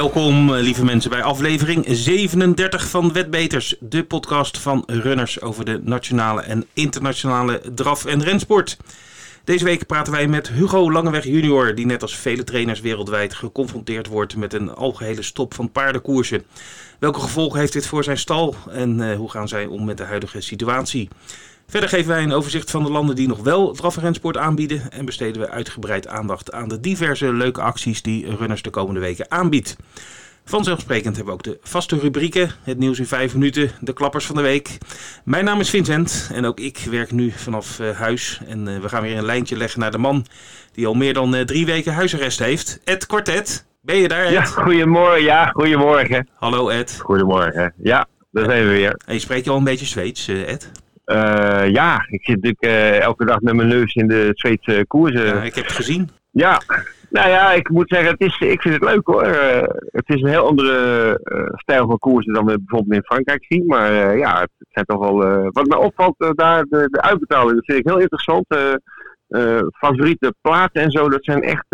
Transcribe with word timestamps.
Welkom, 0.00 0.54
eh, 0.54 0.62
lieve 0.62 0.84
mensen, 0.84 1.10
bij 1.10 1.22
aflevering 1.22 1.84
37 1.88 2.88
van 2.88 3.12
Wetbeters, 3.12 3.76
de 3.80 4.04
podcast 4.04 4.58
van 4.58 4.82
runners 4.86 5.40
over 5.40 5.64
de 5.64 5.80
nationale 5.84 6.42
en 6.42 6.66
internationale 6.72 7.62
draf- 7.74 8.04
en 8.04 8.22
rensport. 8.22 8.76
Deze 9.44 9.64
week 9.64 9.86
praten 9.86 10.12
wij 10.12 10.26
met 10.26 10.48
Hugo 10.48 10.92
Langeweg 10.92 11.24
junior, 11.24 11.74
die 11.74 11.86
net 11.86 12.02
als 12.02 12.16
vele 12.16 12.44
trainers 12.44 12.80
wereldwijd 12.80 13.34
geconfronteerd 13.34 14.06
wordt 14.06 14.36
met 14.36 14.52
een 14.52 14.74
algehele 14.74 15.22
stop 15.22 15.54
van 15.54 15.72
paardenkoersen. 15.72 16.44
Welke 16.98 17.20
gevolgen 17.20 17.60
heeft 17.60 17.72
dit 17.72 17.86
voor 17.86 18.04
zijn 18.04 18.18
stal 18.18 18.54
en 18.70 18.98
uh, 18.98 19.16
hoe 19.16 19.30
gaan 19.30 19.48
zij 19.48 19.66
om 19.66 19.84
met 19.84 19.96
de 19.96 20.04
huidige 20.04 20.40
situatie? 20.40 21.08
Verder 21.70 21.88
geven 21.88 22.08
wij 22.08 22.22
een 22.22 22.32
overzicht 22.32 22.70
van 22.70 22.82
de 22.82 22.90
landen 22.90 23.16
die 23.16 23.28
nog 23.28 23.38
wel 23.38 23.72
draf- 23.72 23.96
en 23.96 24.02
rensport 24.02 24.36
aanbieden 24.36 24.92
en 24.92 25.04
besteden 25.04 25.42
we 25.42 25.48
uitgebreid 25.48 26.08
aandacht 26.08 26.52
aan 26.52 26.68
de 26.68 26.80
diverse 26.80 27.32
leuke 27.32 27.60
acties 27.60 28.02
die 28.02 28.36
runners 28.36 28.62
de 28.62 28.70
komende 28.70 29.00
weken 29.00 29.30
aanbiedt. 29.30 29.76
Vanzelfsprekend 30.44 31.16
hebben 31.16 31.34
we 31.34 31.38
ook 31.38 31.42
de 31.42 31.58
vaste 31.62 31.98
rubrieken, 31.98 32.50
het 32.62 32.78
nieuws 32.78 32.98
in 32.98 33.06
vijf 33.06 33.34
minuten, 33.34 33.70
de 33.80 33.92
klappers 33.92 34.26
van 34.26 34.36
de 34.36 34.42
week. 34.42 34.78
Mijn 35.24 35.44
naam 35.44 35.60
is 35.60 35.70
Vincent 35.70 36.30
en 36.32 36.44
ook 36.44 36.60
ik 36.60 36.78
werk 36.90 37.12
nu 37.12 37.30
vanaf 37.30 37.78
uh, 37.80 37.90
huis. 37.90 38.40
En 38.46 38.68
uh, 38.68 38.78
we 38.78 38.88
gaan 38.88 39.02
weer 39.02 39.16
een 39.16 39.24
lijntje 39.24 39.56
leggen 39.56 39.80
naar 39.80 39.90
de 39.90 39.98
man 39.98 40.26
die 40.72 40.86
al 40.86 40.94
meer 40.94 41.14
dan 41.14 41.34
uh, 41.34 41.40
drie 41.40 41.66
weken 41.66 41.94
huisarrest 41.94 42.38
heeft. 42.38 42.80
Ed 42.84 43.06
Kortet, 43.06 43.66
ben 43.80 43.96
je 43.96 44.08
daar 44.08 44.24
Ed? 44.24 44.32
Ja, 44.32 44.44
goedemorgen. 44.44 45.22
Ja, 45.22 45.46
goedemorgen. 45.46 46.28
Hallo 46.34 46.68
Ed. 46.68 46.98
Goedemorgen. 47.00 47.74
Ja, 47.82 48.06
daar 48.30 48.44
zijn 48.44 48.66
we 48.66 48.70
weer. 48.70 49.00
En 49.06 49.14
je 49.14 49.20
spreekt 49.20 49.44
je 49.44 49.50
al 49.50 49.56
een 49.56 49.64
beetje 49.64 49.86
Zweeds, 49.86 50.28
Ed? 50.28 50.70
Ja, 51.72 52.06
ik 52.08 52.24
zit 52.24 52.42
natuurlijk 52.42 53.02
elke 53.02 53.24
dag 53.24 53.40
met 53.40 53.54
mijn 53.54 53.68
neus 53.68 53.94
in 53.94 54.08
de 54.08 54.30
Zweedse 54.32 54.84
koersen. 54.86 55.26
Ja, 55.26 55.42
ik 55.42 55.54
heb 55.54 55.64
het 55.64 55.74
gezien. 55.74 56.10
Ja, 56.30 56.60
nou 57.10 57.28
ja, 57.28 57.52
ik 57.52 57.68
moet 57.68 57.88
zeggen, 57.88 58.10
het 58.10 58.20
is, 58.20 58.38
ik 58.38 58.60
vind 58.60 58.74
het 58.74 58.84
leuk 58.84 59.06
hoor. 59.06 59.26
Uh, 59.26 59.62
het 59.86 60.08
is 60.08 60.22
een 60.22 60.28
heel 60.28 60.46
andere 60.46 61.20
uh, 61.24 61.42
stijl 61.52 61.86
van 61.86 61.98
koersen 61.98 62.32
dan 62.32 62.44
we 62.44 62.58
bijvoorbeeld 62.58 62.94
in 62.94 63.04
Frankrijk 63.04 63.44
zien. 63.48 63.66
Maar 63.66 63.92
uh, 63.92 64.18
ja, 64.18 64.40
het 64.40 64.50
zijn 64.68 64.84
toch 64.84 64.98
wel. 64.98 65.16
wat 65.50 65.66
mij 65.66 65.78
opvalt 65.78 66.14
daar, 66.34 66.64
de, 66.64 66.88
de 66.90 67.02
uitbetaling, 67.02 67.54
dat 67.54 67.64
vind 67.64 67.78
ik 67.78 67.86
heel 67.86 67.98
interessant. 67.98 68.46
favoriete 69.70 70.34
platen 70.40 70.82
en 70.82 70.90
zo, 70.90 71.08
dat 71.08 71.24
zijn 71.24 71.42
echt, 71.42 71.66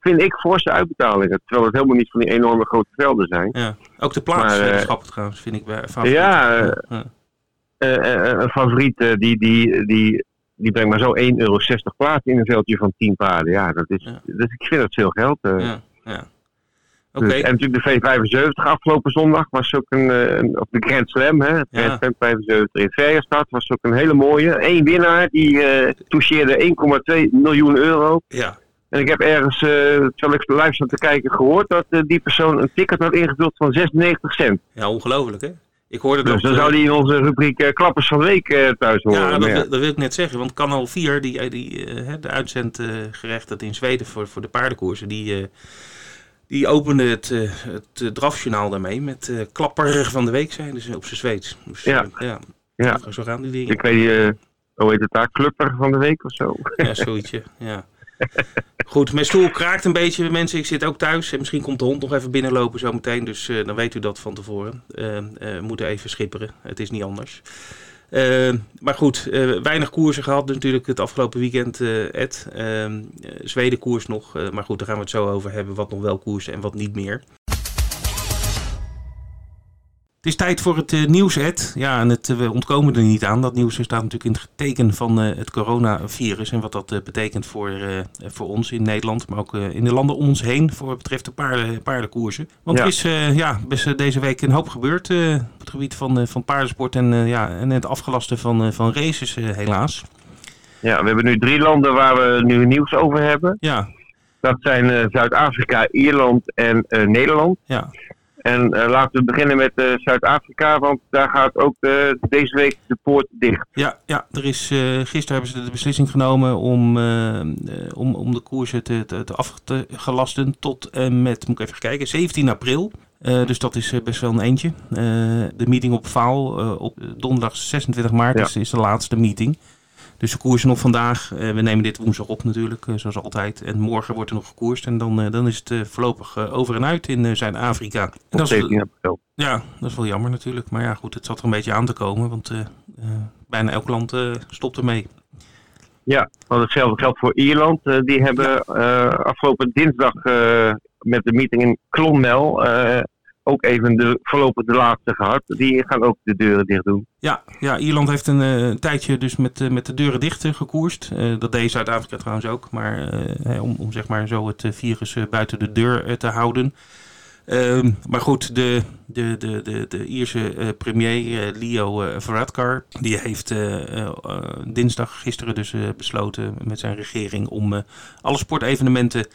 vind 0.00 0.22
ik, 0.22 0.34
forse 0.34 0.70
uitbetalingen. 0.70 1.40
Terwijl 1.44 1.66
het 1.66 1.76
helemaal 1.76 1.96
niet 1.96 2.10
van 2.10 2.20
die 2.20 2.30
enorme 2.30 2.64
grote 2.64 2.90
velden 2.96 3.26
zijn. 3.26 3.48
Ja, 3.52 3.76
ook 3.98 4.12
de 4.12 4.20
plaatswetenschappen 4.20 5.08
trouwens, 5.08 5.40
vind 5.40 5.56
ik 5.56 5.64
bij 5.64 5.84
ja. 6.02 6.74
Een 7.84 8.50
favoriet 8.50 8.98
die, 9.18 9.38
die, 9.38 9.86
die 9.86 10.24
die 10.60 10.72
brengt 10.72 10.90
maar 10.90 10.98
zo 10.98 11.16
1,60 11.16 11.36
euro 11.36 11.58
plaats 11.96 12.24
in 12.24 12.38
een 12.38 12.46
veldje 12.46 12.76
van 12.76 12.92
10 12.98 13.16
paarden. 13.16 13.52
Ja, 13.52 13.72
dat 13.72 13.84
is, 13.90 14.04
ja. 14.04 14.20
Dus 14.24 14.52
ik 14.58 14.66
vind 14.66 14.80
dat 14.80 14.94
veel 14.94 15.10
geld. 15.10 15.38
Ja, 15.42 15.80
ja. 16.04 16.24
Okay. 17.12 17.28
Dus, 17.28 17.40
en 17.40 17.50
natuurlijk 17.50 17.84
de 17.84 18.00
V75 18.00 18.48
afgelopen 18.52 19.10
zondag 19.10 19.46
was 19.50 19.74
ook 19.74 19.86
een, 19.88 20.08
een 20.38 20.60
op 20.60 20.66
de 20.70 20.86
Grand 20.88 21.10
Slam, 21.10 21.40
hè, 21.40 21.60
Grand 21.70 21.98
Slam 21.98 22.14
75 22.18 22.82
in 22.82 22.90
Verjestad, 22.90 23.46
was 23.48 23.70
ook 23.70 23.78
een 23.80 23.94
hele 23.94 24.14
mooie. 24.14 24.68
Eén 24.68 24.84
winnaar, 24.84 25.28
die 25.28 25.52
uh, 25.52 25.90
toucheerde 26.08 26.74
1,2 27.24 27.30
miljoen 27.30 27.76
euro. 27.76 28.20
Ja. 28.28 28.58
En 28.88 29.00
ik 29.00 29.08
heb 29.08 29.20
ergens, 29.20 29.62
uh, 29.62 29.70
terwijl 29.70 30.34
ik 30.34 30.50
live 30.50 30.74
zat 30.74 30.88
te 30.88 30.96
kijken, 30.96 31.30
gehoord 31.32 31.68
dat 31.68 31.84
uh, 31.90 32.00
die 32.06 32.20
persoon 32.20 32.62
een 32.62 32.70
ticket 32.74 32.98
had 32.98 33.14
ingevuld 33.14 33.56
van 33.56 33.72
96 33.72 34.32
cent. 34.32 34.60
Ja, 34.72 34.90
ongelooflijk 34.90 35.42
hè? 35.42 35.50
Ik 35.90 36.00
hoorde 36.00 36.22
dus 36.22 36.42
dan 36.42 36.54
zou 36.54 36.72
die 36.72 36.84
in 36.84 36.90
onze 36.90 37.16
rubriek 37.16 37.62
uh, 37.62 37.72
Klappers 37.72 38.08
van 38.08 38.18
de 38.18 38.24
Week 38.24 38.52
uh, 38.52 38.70
thuis 38.70 39.02
horen. 39.02 39.20
Ja, 39.20 39.38
dat, 39.38 39.48
ja. 39.48 39.54
dat, 39.54 39.80
wil 39.80 39.88
ik 39.88 39.96
net 39.96 40.14
zeggen. 40.14 40.38
Want 40.38 40.52
Kanaal 40.52 40.86
4, 40.86 41.20
die, 41.20 41.48
die, 41.48 41.94
uh, 41.94 42.14
de 42.20 42.28
uitzendgerecht 42.28 43.48
dat 43.48 43.62
in 43.62 43.74
Zweden 43.74 44.06
voor, 44.06 44.28
voor 44.28 44.42
de 44.42 44.48
paardenkoersen, 44.48 45.08
die, 45.08 45.48
die 46.46 46.68
opende 46.68 47.02
het, 47.02 47.28
het 47.68 48.14
drafjournaal 48.14 48.70
daarmee 48.70 49.00
met 49.00 49.32
Klapper 49.52 50.04
van 50.04 50.24
de 50.24 50.30
Week 50.30 50.52
zijn, 50.52 50.74
dus 50.74 50.94
op 50.94 51.04
zijn 51.04 51.16
Zweeds. 51.16 51.56
Dus, 51.64 51.82
ja. 51.82 52.06
ja. 52.18 52.38
ja. 52.76 52.98
Zo 53.08 53.22
gaan 53.22 53.42
die 53.42 53.50
dingen. 53.50 53.72
Ik 53.72 53.82
weet, 53.82 54.34
hoe 54.74 54.90
heet 54.90 55.00
het 55.00 55.12
daar, 55.12 55.30
Klupper 55.30 55.74
van 55.78 55.92
de 55.92 55.98
Week 55.98 56.24
of 56.24 56.34
zo? 56.34 56.54
Ja, 56.76 56.94
zoiets, 56.94 57.30
ja. 57.58 57.86
Goed, 58.86 59.12
mijn 59.12 59.26
stoel 59.26 59.50
kraakt 59.50 59.84
een 59.84 59.92
beetje, 59.92 60.30
mensen. 60.30 60.58
Ik 60.58 60.66
zit 60.66 60.84
ook 60.84 60.98
thuis. 60.98 61.32
En 61.32 61.38
misschien 61.38 61.62
komt 61.62 61.78
de 61.78 61.84
hond 61.84 62.00
nog 62.00 62.12
even 62.12 62.30
binnenlopen 62.30 62.78
zometeen. 62.78 63.24
Dus 63.24 63.48
uh, 63.48 63.66
dan 63.66 63.76
weet 63.76 63.94
u 63.94 63.98
dat 63.98 64.18
van 64.18 64.34
tevoren. 64.34 64.82
Uh, 64.94 65.60
moeten 65.60 65.86
even 65.86 66.10
schipperen. 66.10 66.50
Het 66.62 66.80
is 66.80 66.90
niet 66.90 67.02
anders. 67.02 67.42
maar 68.78 68.94
goed, 68.94 69.28
weinig 69.62 69.90
koersen 69.90 70.22
gehad 70.22 70.46
natuurlijk 70.46 70.86
het 70.86 71.00
afgelopen 71.00 71.40
weekend, 71.40 71.80
Ed. 72.10 72.46
Zweden 73.44 73.78
koers 73.78 74.06
nog. 74.06 74.50
maar 74.52 74.64
goed, 74.64 74.78
daar 74.78 74.88
gaan 74.88 74.96
we 74.96 75.02
het 75.02 75.10
zo 75.10 75.28
over 75.28 75.52
hebben. 75.52 75.74
Wat 75.74 75.90
nog 75.90 76.00
wel 76.00 76.18
koersen 76.18 76.52
en 76.52 76.60
wat 76.60 76.74
niet 76.74 76.94
meer. 76.94 77.22
Het 80.20 80.28
is 80.28 80.36
tijd 80.36 80.60
voor 80.60 80.76
het 80.76 80.92
uh, 80.92 81.06
nieuws, 81.06 81.36
Ed. 81.36 81.72
Ja, 81.74 82.00
en 82.00 82.08
het, 82.08 82.28
uh, 82.28 82.36
we 82.36 82.52
ontkomen 82.52 82.94
er 82.94 83.02
niet 83.02 83.24
aan. 83.24 83.42
Dat 83.42 83.54
nieuws 83.54 83.74
staat 83.74 84.02
natuurlijk 84.02 84.24
in 84.24 84.32
het 84.32 84.48
teken 84.54 84.94
van 84.94 85.20
uh, 85.20 85.36
het 85.36 85.50
coronavirus. 85.50 86.52
En 86.52 86.60
wat 86.60 86.72
dat 86.72 87.04
betekent 87.04 87.46
voor, 87.46 87.70
voor 88.24 88.48
ons 88.48 88.72
in 88.72 88.82
Nederland. 88.82 89.28
Maar 89.28 89.38
ook 89.38 89.54
in 89.54 89.84
de 89.84 89.92
landen 89.92 90.16
om 90.16 90.28
ons 90.28 90.42
heen. 90.42 90.72
Voor 90.72 90.86
wat 90.86 90.96
betreft 90.96 91.24
de 91.24 91.30
paarden, 91.30 91.82
paardenkoersen. 91.82 92.48
Want 92.62 92.78
ja. 92.78 92.84
er 92.84 92.90
is 92.90 93.02
ja, 93.36 93.60
best 93.68 93.98
deze 93.98 94.20
week 94.20 94.40
een 94.40 94.50
hoop 94.50 94.68
gebeurd. 94.68 95.10
op 95.10 95.58
het 95.58 95.70
gebied 95.70 95.94
van, 95.94 96.26
van 96.26 96.44
paardensport. 96.44 96.96
En, 96.96 97.26
ja, 97.26 97.48
en 97.48 97.70
het 97.70 97.86
afgelasten 97.86 98.38
van, 98.38 98.72
van 98.72 98.92
races, 98.92 99.34
helaas. 99.34 100.04
Ja, 100.80 101.00
we 101.00 101.06
hebben 101.06 101.24
nu 101.24 101.38
drie 101.38 101.58
landen 101.58 101.94
waar 101.94 102.14
we 102.14 102.42
nu 102.44 102.66
nieuws 102.66 102.94
over 102.94 103.22
hebben. 103.22 103.56
Ja. 103.60 103.88
Dat 104.40 104.56
zijn 104.60 105.08
Zuid-Afrika, 105.10 105.88
Ierland 105.90 106.54
en 106.54 106.84
Nederland. 106.88 107.58
Ja. 107.64 107.90
En 108.40 108.74
uh, 108.74 108.88
laten 108.88 109.20
we 109.20 109.24
beginnen 109.24 109.56
met 109.56 109.72
uh, 109.74 109.92
Zuid-Afrika, 109.96 110.78
want 110.78 111.00
daar 111.10 111.28
gaat 111.28 111.56
ook 111.56 111.74
uh, 111.80 111.92
deze 112.28 112.54
week 112.54 112.78
de 112.86 112.96
poort 113.02 113.26
dicht. 113.30 113.66
Ja, 113.72 113.98
ja 114.06 114.26
er 114.32 114.44
is, 114.44 114.66
gisteren 115.04 115.42
hebben 115.42 115.46
ze 115.46 115.64
de 115.64 115.70
beslissing 115.70 116.10
genomen 116.10 116.56
om, 116.56 116.96
om, 117.94 118.14
om 118.14 118.32
de 118.32 118.40
koersen 118.42 118.82
te, 118.82 119.04
te, 119.04 119.24
te 119.24 119.34
af 119.34 119.60
te 119.64 119.86
gelasten 119.92 120.54
tot 120.58 120.90
en 120.90 121.22
met, 121.22 121.48
moet 121.48 121.60
ik 121.60 121.66
even 121.66 121.80
kijken, 121.80 122.06
17 122.06 122.48
april. 122.48 122.92
dus 123.20 123.58
dat 123.58 123.76
is 123.76 123.94
best 124.04 124.20
wel 124.20 124.30
een 124.30 124.40
eentje. 124.40 124.72
de 125.56 125.66
meeting 125.66 125.92
op 125.92 126.06
Vaal 126.06 126.76
op 126.76 126.98
donderdag 127.16 127.56
26 127.56 128.12
maart 128.12 128.38
ja. 128.38 128.44
is, 128.44 128.56
is 128.56 128.70
de 128.70 128.76
laatste 128.76 129.16
meeting. 129.16 129.58
Dus 130.20 130.32
de 130.32 130.38
koersen 130.38 130.68
nog 130.68 130.78
vandaag. 130.78 131.30
Uh, 131.32 131.38
we 131.38 131.60
nemen 131.60 131.82
dit 131.82 131.96
woensdag 131.96 132.26
op 132.26 132.44
natuurlijk, 132.44 132.86
uh, 132.86 132.96
zoals 132.96 133.16
altijd. 133.16 133.62
En 133.62 133.78
morgen 133.78 134.14
wordt 134.14 134.30
er 134.30 134.36
nog 134.36 134.46
gekoerst. 134.46 134.86
En 134.86 134.98
dan, 134.98 135.20
uh, 135.20 135.30
dan 135.30 135.46
is 135.46 135.62
het 135.64 135.88
voorlopig 135.88 136.50
over 136.50 136.74
en 136.74 136.84
uit 136.84 137.08
in 137.08 137.36
Zuid-Afrika. 137.36 138.12
Dat 138.28 138.48
17 138.48 138.80
april. 138.80 139.20
Ja, 139.34 139.62
dat 139.80 139.90
is 139.90 139.96
wel 139.96 140.06
jammer 140.06 140.30
natuurlijk. 140.30 140.70
Maar 140.70 140.82
ja, 140.82 140.94
goed, 140.94 141.14
het 141.14 141.24
zat 141.24 141.38
er 141.38 141.44
een 141.44 141.50
beetje 141.50 141.72
aan 141.72 141.86
te 141.86 141.92
komen. 141.92 142.28
Want 142.28 142.52
bijna 143.48 143.70
elk 143.70 143.88
land 143.88 144.16
stopt 144.48 144.76
ermee. 144.76 145.06
Ja, 146.02 146.30
want 146.46 146.62
hetzelfde 146.62 147.02
geldt 147.02 147.18
voor 147.18 147.34
Ierland. 147.34 147.80
die 147.84 148.22
hebben 148.22 148.64
afgelopen 149.24 149.70
dinsdag 149.72 150.12
met 150.98 151.24
de 151.24 151.32
meeting 151.32 151.62
in 151.62 151.78
Clonmel 151.88 152.62
ook 153.50 153.64
even 153.64 153.96
de, 153.96 154.18
voorlopig 154.22 154.64
de 154.64 154.74
laatste 154.74 155.14
gehad. 155.14 155.42
Die 155.46 155.84
gaan 155.86 156.02
ook 156.02 156.16
de 156.22 156.36
deuren 156.36 156.66
dicht 156.66 156.84
doen. 156.84 157.06
Ja, 157.18 157.42
ja 157.58 157.78
Ierland 157.78 158.08
heeft 158.08 158.26
een 158.26 158.40
uh, 158.40 158.74
tijdje 158.74 159.18
dus 159.18 159.36
met, 159.36 159.60
uh, 159.60 159.70
met 159.70 159.86
de 159.86 159.94
deuren 159.94 160.20
dicht 160.20 160.44
uh, 160.44 160.54
gekoerst. 160.54 161.12
dat 161.38 161.52
deed 161.52 161.70
Zuid-Afrika 161.70 162.16
trouwens 162.16 162.46
ook. 162.46 162.70
Maar 162.70 163.12
om, 163.60 163.74
om 163.78 163.92
zeg 163.92 164.08
maar 164.08 164.28
zo 164.28 164.46
het 164.46 164.64
virus 164.70 165.16
buiten 165.30 165.58
de 165.58 165.72
deur 165.72 166.18
te 166.18 166.26
houden. 166.26 166.74
Ehm, 167.44 167.90
maar 168.08 168.20
goed, 168.20 168.54
de, 168.54 168.82
de, 169.06 169.36
de, 169.38 169.62
de, 169.62 169.86
de 169.88 170.04
Ierse 170.04 170.74
premier 170.78 171.52
Leo 171.56 172.20
Varadkar... 172.20 172.84
die 173.00 173.18
heeft 173.18 173.54
dinsdag, 174.64 175.20
gisteren 175.20 175.54
dus 175.54 175.74
besloten 175.96 176.54
met 176.64 176.78
zijn 176.78 176.94
regering... 176.94 177.48
om 177.48 177.82
alle 178.20 178.38
sportevenementen 178.38 179.26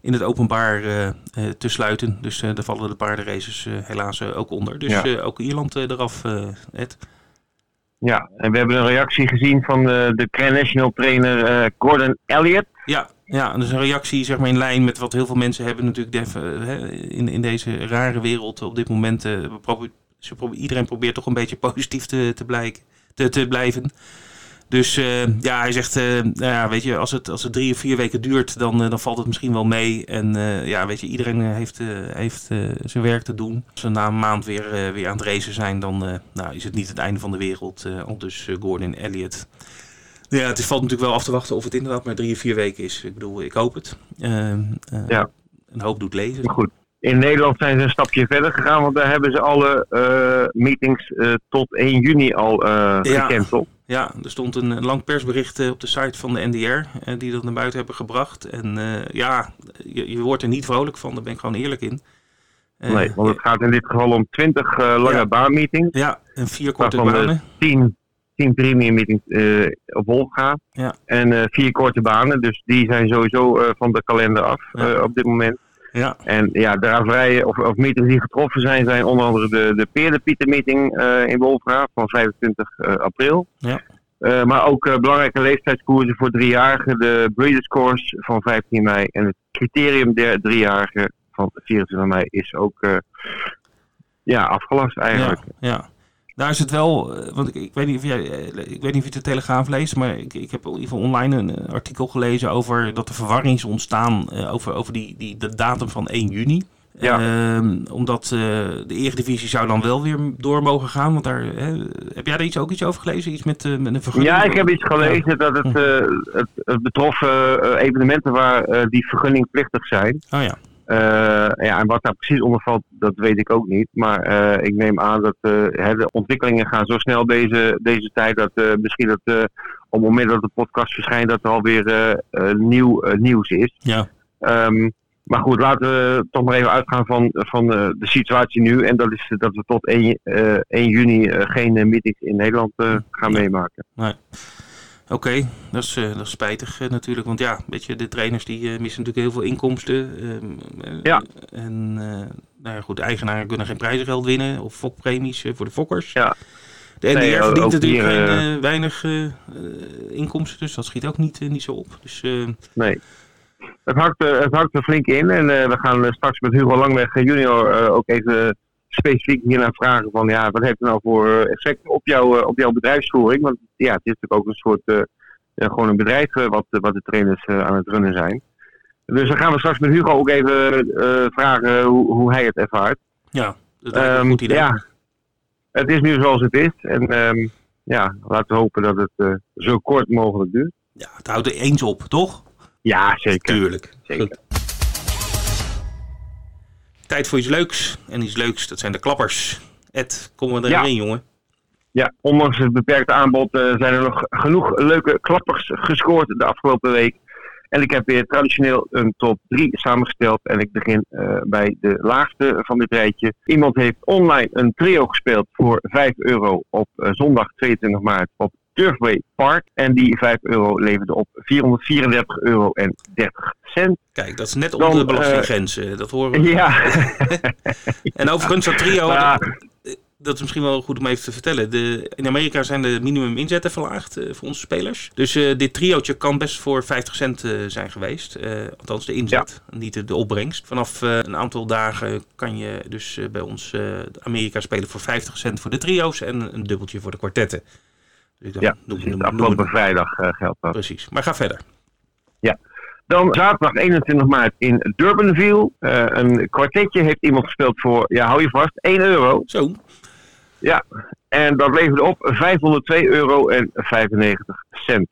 in 0.00 0.12
het 0.12 0.22
openbaar 0.22 0.82
uh, 0.82 1.06
uh, 1.06 1.12
te 1.58 1.68
sluiten. 1.68 2.18
Dus 2.20 2.42
uh, 2.42 2.54
daar 2.54 2.64
vallen 2.64 2.88
de 2.88 2.96
paardenraces 2.96 3.68
helaas 3.70 4.22
ook 4.22 4.50
onder. 4.50 4.78
Dus 4.78 5.02
ja. 5.02 5.20
ook 5.20 5.38
Ierland 5.38 5.74
eraf, 5.74 6.22
Ed. 6.72 6.98
Ja, 7.98 8.30
en 8.36 8.52
we 8.52 8.58
hebben 8.58 8.76
een 8.76 8.86
reactie 8.86 9.28
gezien 9.28 9.62
van 9.62 9.84
de 9.84 10.28
Grand 10.30 10.52
National 10.52 10.92
trainer 10.92 11.70
Gordon 11.78 12.16
Elliott. 12.26 12.66
Ja, 12.84 13.10
ja, 13.24 13.56
dus 13.56 13.70
een 13.70 13.80
reactie 13.80 14.24
zeg 14.24 14.38
maar, 14.38 14.48
in 14.48 14.58
lijn 14.58 14.84
met 14.84 14.98
wat 14.98 15.12
heel 15.12 15.26
veel 15.26 15.34
mensen 15.34 15.64
hebben 15.64 15.84
natuurlijk 15.84 16.26
in, 17.08 17.28
in 17.28 17.40
deze 17.40 17.86
rare 17.86 18.20
wereld 18.20 18.62
op 18.62 18.74
dit 18.74 18.88
moment. 18.88 19.26
Probeer, 19.60 19.90
iedereen 20.52 20.86
probeert 20.86 21.14
toch 21.14 21.26
een 21.26 21.34
beetje 21.34 21.56
positief 21.56 22.06
te, 22.06 22.32
te, 22.34 22.44
blijk, 22.44 22.82
te, 23.14 23.28
te 23.28 23.48
blijven. 23.48 23.90
Dus 24.70 24.96
uh, 24.98 25.40
ja, 25.40 25.60
hij 25.60 25.72
zegt, 25.72 25.96
uh, 25.96 26.02
nou 26.22 26.32
ja, 26.52 26.68
weet 26.68 26.82
je, 26.82 26.96
als 26.96 27.10
het, 27.10 27.28
als 27.28 27.42
het 27.42 27.52
drie 27.52 27.72
of 27.72 27.78
vier 27.78 27.96
weken 27.96 28.20
duurt, 28.20 28.58
dan, 28.58 28.82
uh, 28.82 28.90
dan 28.90 29.00
valt 29.00 29.16
het 29.16 29.26
misschien 29.26 29.52
wel 29.52 29.64
mee. 29.64 30.04
En 30.04 30.34
ja, 30.66 30.86
weet 30.86 31.00
je, 31.00 31.06
iedereen 31.06 31.40
heeft, 31.40 31.78
heeft 32.12 32.42
zijn 32.84 33.04
werk 33.04 33.22
te 33.22 33.34
doen. 33.34 33.64
Als 33.72 33.82
we 33.82 33.88
na 33.88 34.06
een 34.06 34.18
maand 34.18 34.44
weer, 34.44 34.92
weer 34.92 35.08
aan 35.08 35.16
het 35.16 35.26
racen 35.26 35.52
zijn, 35.52 35.80
dan 35.80 36.20
nou, 36.32 36.54
is 36.54 36.64
het 36.64 36.74
niet 36.74 36.88
het 36.88 36.98
einde 36.98 37.20
van 37.20 37.30
de 37.30 37.38
wereld. 37.38 37.86
al 38.06 38.18
dus 38.18 38.48
Gordon 38.60 38.94
Elliott. 38.94 39.46
Ja, 40.28 40.46
het 40.46 40.64
valt 40.64 40.82
natuurlijk 40.82 41.08
wel 41.08 41.18
af 41.18 41.24
te 41.24 41.30
wachten 41.30 41.56
of 41.56 41.64
het 41.64 41.74
inderdaad 41.74 42.04
maar 42.04 42.14
drie 42.14 42.32
of 42.32 42.38
vier 42.38 42.54
weken 42.54 42.84
is. 42.84 43.04
Ik 43.04 43.14
bedoel, 43.14 43.42
ik 43.42 43.52
hoop 43.52 43.74
het. 43.74 43.96
ja. 45.08 45.30
Een 45.72 45.80
hoop 45.80 46.00
doet 46.00 46.14
lezen. 46.14 46.48
Goed. 46.48 46.70
In 47.00 47.18
Nederland 47.18 47.58
zijn 47.58 47.78
ze 47.78 47.84
een 47.84 47.90
stapje 47.90 48.26
verder 48.26 48.52
gegaan, 48.52 48.82
want 48.82 48.94
daar 48.94 49.10
hebben 49.10 49.32
ze 49.32 49.40
alle 49.40 49.86
uh, 49.90 50.62
meetings 50.64 51.10
uh, 51.10 51.34
tot 51.48 51.76
1 51.76 52.00
juni 52.00 52.32
al 52.32 52.64
uh, 52.66 52.98
Ja. 53.02 53.26
gecanceld. 53.26 53.68
Ja, 53.86 54.10
er 54.22 54.30
stond 54.30 54.56
een, 54.56 54.84
lang 54.84 55.04
persbericht 55.04 55.58
eh, 55.58 55.70
op 55.70 55.80
de 55.80 55.86
site 55.86 56.18
van 56.18 56.34
de 56.34 56.46
NDR 56.46 56.88
eh, 57.04 57.18
die 57.18 57.32
dat 57.32 57.42
naar 57.42 57.52
buiten 57.52 57.78
hebben 57.78 57.94
gebracht. 57.96 58.44
En 58.44 58.78
eh, 58.78 59.04
ja, 59.12 59.52
je, 59.84 60.10
je 60.10 60.18
wordt 60.20 60.42
er 60.42 60.48
niet 60.48 60.64
vrolijk 60.64 60.96
van, 60.96 61.14
daar 61.14 61.22
ben 61.22 61.32
ik 61.32 61.38
gewoon 61.38 61.54
eerlijk 61.54 61.80
in. 61.80 62.00
Eh, 62.78 62.90
Nee, 62.92 63.12
want 63.16 63.28
het 63.28 63.40
gaat 63.40 63.60
in 63.60 63.70
dit 63.70 63.86
geval 63.86 64.10
om 64.12 64.26
20 64.30 64.76
eh, 64.78 64.86
lange 65.02 65.16
Ja. 65.16 65.26
baanmeetings, 65.26 65.98
Ja, 65.98 66.20
en 66.34 66.46
vier 66.48 66.72
korte 66.72 66.96
banen. 66.96 67.28
er 67.28 67.40
10, 67.58 67.96
10 68.34 68.54
premium 68.54 68.94
meetings 68.94 69.22
eh, 69.26 69.66
op 69.86 70.06
Wolf 70.06 70.32
gaan. 70.32 70.60
Ja. 70.70 70.94
En 71.04 71.32
eh, 71.32 71.42
vier 71.50 71.70
korte 71.72 72.00
banen, 72.00 72.40
dus 72.40 72.62
die 72.64 72.86
zijn 72.92 73.08
sowieso 73.08 73.56
eh, 73.58 73.70
van 73.78 73.92
de 73.92 74.02
kalender 74.02 74.42
af 74.42 74.60
Ja. 74.72 74.92
eh, 74.94 75.02
op 75.02 75.14
dit 75.14 75.24
moment. 75.24 75.58
Ja, 75.92 76.16
En 76.24 76.48
ja, 76.52 76.76
de 76.76 76.86
raverijen 76.86 77.46
of, 77.46 77.58
of 77.58 77.76
meetings 77.76 78.08
die 78.08 78.20
getroffen 78.20 78.60
zijn, 78.60 78.84
zijn 78.84 79.04
onder 79.04 79.26
andere 79.26 79.48
de, 79.48 79.74
de 79.74 79.86
Peerde 79.92 80.20
meeting 80.46 80.96
eh, 80.96 81.26
in 81.26 81.38
Wolfra 81.38 81.88
van 81.94 82.08
25 82.08 82.78
eh, 82.78 82.94
april. 82.94 83.46
Ja. 83.58 83.80
Eh, 84.18 84.44
maar 84.44 84.66
ook 84.66 85.00
belangrijke 85.00 85.40
leeftijdskoersen 85.40 86.16
voor 86.16 86.30
driejarigen, 86.30 86.98
de 86.98 87.30
Breeders 87.34 87.66
Course 87.66 88.16
van 88.20 88.42
15 88.42 88.82
mei 88.82 89.04
en 89.10 89.24
het 89.24 89.36
criterium 89.50 90.14
der 90.14 90.40
driejarigen 90.40 91.12
van 91.32 91.50
24 91.54 92.08
mei 92.08 92.24
is 92.28 92.54
ook 92.54 92.86
ja, 94.22 94.44
afgelast 94.44 94.98
eigenlijk. 94.98 95.40
ja, 95.58 95.68
ja. 95.68 95.88
Daar 96.34 96.50
is 96.50 96.58
het 96.58 96.70
wel, 96.70 97.16
eh, 97.16 97.32
want 97.34 97.48
ik, 97.48 97.54
ik, 97.54 97.74
weet 97.74 97.86
niet 97.86 97.96
of 97.96 98.04
jij, 98.04 98.30
eh, 98.30 98.72
ik 98.72 98.82
weet 98.82 98.92
niet 98.92 98.96
of 98.96 99.04
je 99.04 99.10
de 99.10 99.20
Telegraaf 99.20 99.68
leest, 99.68 99.96
maar 99.96 100.18
ik, 100.18 100.34
ik 100.34 100.50
heb 100.50 100.64
in 100.64 100.70
ieder 100.70 100.88
geval 100.88 101.04
online 101.04 101.36
een 101.36 101.56
eh, 101.56 101.72
artikel 101.72 102.06
gelezen 102.06 102.50
over 102.50 102.94
dat 102.94 103.08
er 103.08 103.14
verwarring 103.14 103.56
is 103.56 103.64
ontstaan 103.64 104.32
over, 104.32 104.74
over 104.74 104.92
die, 104.92 105.14
die, 105.18 105.36
de 105.36 105.54
datum 105.54 105.88
van 105.88 106.06
1 106.06 106.28
juni. 106.28 106.62
Ja. 106.98 107.18
Ehm, 107.18 107.76
omdat 107.90 108.24
de 108.28 108.84
Eredivisie 108.88 109.48
zou 109.48 109.66
dan 109.66 109.82
wel 109.82 110.02
weer 110.02 110.18
door 110.36 110.62
mogen 110.62 110.88
gaan. 110.88 111.12
Want 111.12 111.24
daar, 111.24 111.42
hè, 111.42 111.76
heb 112.14 112.26
jij 112.26 112.36
daar 112.36 112.42
iets, 112.42 112.58
ook 112.58 112.70
iets 112.70 112.82
over 112.82 113.00
gelezen? 113.00 113.32
Iets 113.32 113.42
met, 113.42 113.64
met 113.78 113.94
een 113.94 114.02
vergunning? 114.02 114.36
Ja, 114.36 114.42
ik 114.42 114.52
heb 114.52 114.68
iets 114.68 114.84
gelezen 114.84 115.38
dat 115.38 115.56
het, 115.56 115.76
eh, 115.76 116.06
het, 116.32 117.20
eh, 117.20 117.82
evenementen 117.82 118.32
waar 118.32 118.88
die 118.88 119.08
vergunningplichtig 119.08 119.86
zijn. 119.86 120.22
Oh 120.30 120.42
ja, 120.42 120.54
ja, 121.66 121.78
en 121.80 121.86
wat 121.86 122.02
daar 122.02 122.14
precies 122.14 122.42
onder 122.42 122.60
valt, 122.62 122.82
dat 122.88 123.12
weet 123.16 123.38
ik 123.38 123.52
ook 123.52 123.66
niet. 123.66 123.88
Maar 123.92 124.20
eh, 124.20 124.64
ik 124.66 124.74
neem 124.74 125.00
aan 125.00 125.22
dat 125.22 125.36
eh, 125.40 125.50
de 125.90 126.08
ontwikkelingen 126.12 126.66
gaan 126.66 126.86
zo 126.86 126.98
snel 126.98 127.26
deze, 127.26 127.78
deze 127.82 128.10
tijd 128.14 128.36
dat 128.36 128.50
eh, 128.54 128.64
misschien 128.80 129.06
dat 129.08 129.20
eh, 129.24 129.42
op 129.88 130.00
het 130.00 130.10
moment 130.10 130.28
dat 130.28 130.40
de 130.42 130.50
podcast 130.54 130.94
verschijnt, 130.94 131.28
dat 131.28 131.38
er 131.42 131.50
alweer 131.50 131.86
eh, 131.86 132.10
eh, 132.30 132.54
nieuw 132.56 133.00
eh, 133.02 133.18
nieuws 133.18 133.48
is. 133.50 133.72
ja, 133.78 134.08
Ehm, 134.40 134.88
maar 135.22 135.40
goed, 135.40 135.60
laten 135.60 135.88
we 135.88 136.26
toch 136.30 136.44
maar 136.44 136.54
even 136.56 136.70
uitgaan 136.70 137.06
van, 137.06 137.28
van 137.32 137.72
eh, 137.72 137.88
de 137.98 138.06
situatie 138.06 138.60
nu. 138.62 138.82
En 138.86 138.96
dat 138.96 139.12
is 139.12 139.32
dat 139.36 139.54
we 139.54 139.62
tot 139.66 139.86
1, 139.86 140.18
eh, 140.22 140.54
1 140.68 140.88
juni 140.88 141.24
eh, 141.26 141.40
geen 141.50 141.76
eh, 141.76 141.84
meetings 141.84 142.20
in 142.20 142.36
Nederland 142.36 142.72
eh, 142.76 142.96
gaan 143.10 143.32
Ja. 143.32 143.38
meemaken. 143.38 143.84
Oké. 145.10 145.48
Dat, 145.70 145.82
is, 145.82 145.96
eh, 145.96 146.08
dat 146.12 146.20
is 146.20 146.30
spijtig 146.30 146.80
eh, 146.80 146.88
natuurlijk. 146.88 147.26
Want 147.26 147.38
ja, 147.38 147.60
weet 147.66 147.84
je, 147.84 147.96
de 147.96 148.08
trainers 148.08 148.44
die 148.44 148.58
eh, 148.72 148.80
missen 148.80 149.02
natuurlijk 149.02 149.16
heel 149.16 149.30
veel 149.30 149.50
inkomsten. 149.50 150.10
ehm, 150.20 150.90
eh, 150.94 150.98
Ja. 151.02 151.22
En 151.52 151.94
nou 151.94 152.76
ja, 152.76 152.80
goed, 152.80 152.96
de 152.96 153.02
eigenaren 153.02 153.46
kunnen 153.46 153.66
geen 153.66 153.76
prijzengeld 153.76 154.24
winnen. 154.24 154.60
Of 154.60 154.74
fokpremies 154.74 155.44
voor 155.54 155.66
de 155.66 155.72
fokkers. 155.72 156.12
Ja. 156.12 156.34
De 156.98 157.08
NDR 157.08 157.18
Nee, 157.18 157.32
verdient 157.36 157.72
natuurlijk 157.72 158.02
hier, 158.02 158.26
geen, 158.26 158.60
weinig 158.60 159.04
inkomsten. 160.10 160.58
Dus 160.58 160.74
dat 160.74 160.84
schiet 160.84 161.06
ook 161.06 161.18
niet, 161.18 161.40
niet 161.40 161.62
zo 161.62 161.72
op. 161.72 161.86
Dus 162.02 162.22
Nee. 162.74 163.00
Het 163.84 163.96
hakt, 163.96 164.22
er- 164.24 164.42
het 164.42 164.54
hakt 164.54 164.74
er 164.74 164.82
flink 164.82 165.06
in. 165.06 165.30
En 165.30 165.46
we 165.46 165.76
gaan 165.80 166.12
straks 166.12 166.40
met 166.40 166.52
Hugo 166.52 166.76
Langweg 166.76 167.14
junior 167.14 167.88
ook 167.90 168.08
even 168.08 168.56
specifiek 168.92 169.42
hiernaar 169.44 169.72
vragen 169.74 170.08
van 170.12 170.28
ja, 170.28 170.50
wat 170.50 170.62
heeft 170.62 170.78
het 170.78 170.88
nou 170.88 171.00
voor 171.02 171.28
eh, 171.28 171.50
effect 171.52 171.88
op, 171.88 172.06
jou, 172.06 172.38
eh, 172.38 172.46
op 172.46 172.58
jouw 172.58 172.70
bedrijfsvoering? 172.72 173.42
Want 173.42 173.56
ja, 173.76 173.92
het 173.92 174.00
is 174.04 174.14
natuurlijk 174.20 174.34
ook 174.40 174.46
een 174.46 174.54
soort, 174.54 174.80
eh, 174.84 175.68
gewoon 175.68 175.88
een 175.88 175.96
bedrijf 175.96 176.32
wat, 176.34 176.66
wat 176.70 176.94
de 176.94 177.00
trainers 177.04 177.46
aan 177.46 177.76
het 177.76 177.88
runnen 177.88 178.12
zijn. 178.16 178.42
Dus 179.06 179.28
dan 179.28 179.36
gaan 179.36 179.52
we 179.52 179.58
straks 179.58 179.78
met 179.78 179.90
Hugo 179.90 180.10
ook 180.10 180.28
even 180.28 180.86
vragen 181.32 181.82
hoe, 181.82 182.12
hoe 182.14 182.32
hij 182.32 182.44
het 182.44 182.56
ervaart. 182.56 182.98
ja, 183.30 183.56
dat 183.80 183.92
me 183.94 184.00
een 184.00 184.06
Ehm, 184.16 184.28
goed 184.28 184.40
idee. 184.40 184.56
ja, 184.56 184.84
het 185.72 185.90
is 185.90 186.00
nu 186.00 186.14
zoals 186.14 186.40
het 186.40 186.54
is. 186.54 186.70
En 186.80 187.06
ehm, 187.08 187.46
ja, 187.82 188.16
laten 188.28 188.46
we 188.54 188.54
hopen 188.60 188.82
dat 188.82 188.96
het 189.16 189.40
zo 189.54 189.78
kort 189.78 190.08
mogelijk 190.08 190.52
duurt. 190.52 190.72
Ja, 190.92 191.08
het 191.16 191.26
houdt 191.26 191.46
er 191.46 191.52
eens 191.54 191.82
op, 191.82 192.02
toch? 192.02 192.42
Ja, 192.80 193.16
zeker. 193.16 193.54
Tuurlijk. 193.54 193.92
zeker. 194.02 194.36
Tijd 197.10 197.28
voor 197.28 197.38
iets 197.38 197.48
leuks. 197.48 197.98
En 198.08 198.22
iets 198.22 198.36
leuks, 198.36 198.68
dat 198.68 198.78
zijn 198.78 198.92
de 198.92 198.98
klappers. 198.98 199.60
Ed, 199.90 200.32
kom 200.36 200.54
er 200.54 200.68
Ja. 200.70 200.80
erin, 200.82 200.94
jongen. 200.94 201.22
Ja, 201.90 202.12
ondanks 202.20 202.58
het 202.58 202.72
beperkte 202.72 203.12
aanbod 203.12 203.54
eh, 203.54 203.60
zijn 203.60 203.94
er 203.94 204.02
nog 204.02 204.22
genoeg 204.28 204.78
leuke 204.78 205.20
klappers 205.20 205.70
gescoord 205.74 206.26
de 206.26 206.44
afgelopen 206.44 206.92
week. 206.92 207.16
En 207.68 207.82
ik 207.82 207.90
heb 207.90 208.06
weer 208.06 208.24
traditioneel 208.26 208.86
een 208.90 209.14
top 209.16 209.38
3 209.48 209.68
samengesteld. 209.78 210.40
En 210.42 210.58
ik 210.58 210.72
begin 210.72 211.04
eh, 211.08 211.40
bij 211.42 211.76
de 211.80 211.98
laagste 212.00 212.54
van 212.66 212.78
dit 212.78 212.92
rijtje. 212.92 213.32
Iemand 213.44 213.76
heeft 213.76 214.06
online 214.06 214.48
een 214.52 214.72
trio 214.74 215.06
gespeeld 215.06 215.46
voor 215.52 215.78
5 215.82 216.12
euro 216.16 216.62
op 216.70 216.88
eh, 216.96 217.08
zondag 217.12 217.46
22 217.54 218.00
maart 218.00 218.28
op 218.36 218.52
Turfway 218.84 219.22
Park. 219.34 219.66
En 219.74 219.94
die 219.94 220.18
5 220.18 220.36
euro 220.42 220.78
leverde 220.78 221.14
op 221.14 221.28
434 221.32 222.36
euro 222.38 222.70
en 222.70 222.94
30 223.14 223.54
cent. 223.62 223.98
Kijk, 224.12 224.36
dat 224.36 224.46
is 224.46 224.54
net 224.54 224.70
Dan, 224.70 224.82
onder 224.82 225.06
de 225.06 225.12
eh, 225.12 225.18
belastinggrens. 225.18 225.76
eh, 225.76 225.96
dat 225.96 226.10
horen 226.10 226.30
we. 226.42 226.48
Ja, 226.60 226.82
En 228.14 228.28
overigens, 228.28 228.64
dat 228.64 228.78
trio, 228.78 229.06
Ja. 229.06 229.36
dat, 229.36 229.96
dat 230.18 230.34
is 230.34 230.40
misschien 230.40 230.62
wel 230.62 230.82
goed 230.82 230.98
om 230.98 231.06
even 231.06 231.24
te 231.24 231.32
vertellen. 231.32 231.70
De, 231.70 232.12
in 232.14 232.26
Amerika 232.26 232.62
zijn 232.62 232.82
de 232.82 232.98
minimum 233.02 233.36
inzetten 233.36 233.70
verlaagd 233.70 234.16
eh, 234.16 234.34
voor 234.34 234.48
onze 234.48 234.60
spelers. 234.60 235.10
Dus 235.14 235.34
eh, 235.34 235.56
dit 235.58 235.72
triootje 235.72 236.14
kan 236.14 236.38
best 236.38 236.60
voor 236.60 236.84
50 236.84 237.14
cent 237.14 237.44
eh, 237.44 237.50
zijn 237.66 237.90
geweest. 237.90 238.34
Eh, 238.34 238.52
althans 238.78 239.06
de 239.06 239.12
inzet, 239.12 239.62
niet 239.70 239.94
de, 239.94 240.04
de 240.04 240.14
opbrengst. 240.14 240.66
Vanaf 240.66 241.02
eh, 241.02 241.18
een 241.18 241.36
aantal 241.36 241.66
dagen 241.66 242.24
kan 242.34 242.58
je 242.58 242.82
dus 242.88 243.16
eh, 243.16 243.28
bij 243.28 243.40
ons 243.42 243.72
eh, 243.72 243.98
Amerika 244.20 244.60
spelen 244.60 244.88
voor 244.88 245.00
50 245.00 245.38
cent 245.38 245.60
voor 245.60 245.70
de 245.70 245.78
trio's 245.78 246.20
en 246.20 246.54
een 246.54 246.62
dubbeltje 246.64 247.00
voor 247.00 247.10
de 247.10 247.16
kwartetten. 247.18 247.62
Dus 248.40 248.52
ja 248.58 248.76
noem- 248.84 248.98
dus 248.98 249.06
noem- 249.08 249.20
afgelopen 249.20 249.66
vrijdag 249.66 250.18
eh, 250.18 250.28
geldt 250.32 250.56
dat. 250.60 250.72
Precies, 250.72 251.08
maar 251.08 251.22
ga 251.22 251.34
verder. 251.34 251.60
Dan 253.06 253.34
zaterdag 253.34 253.74
21 253.74 254.26
maart 254.26 254.52
in 254.58 254.92
Durbanville. 254.96 255.70
Eh, 255.78 256.04
een 256.08 256.48
kwartetje 256.48 257.02
heeft 257.02 257.16
iemand 257.20 257.44
gespeeld 257.44 257.80
voor, 257.80 258.04
ja, 258.06 258.26
hou 258.26 258.42
je 258.42 258.48
vast, 258.50 258.70
1 258.74 259.00
euro. 259.00 259.42
Zo, 259.46 259.72
Ja, 260.58 260.82
en 261.28 261.56
dat 261.56 261.74
leverde 261.74 262.02
op 262.02 262.16
502 262.20 263.08
euro 263.08 263.48
en 263.48 263.70
95 263.74 264.64
cent. 264.70 265.08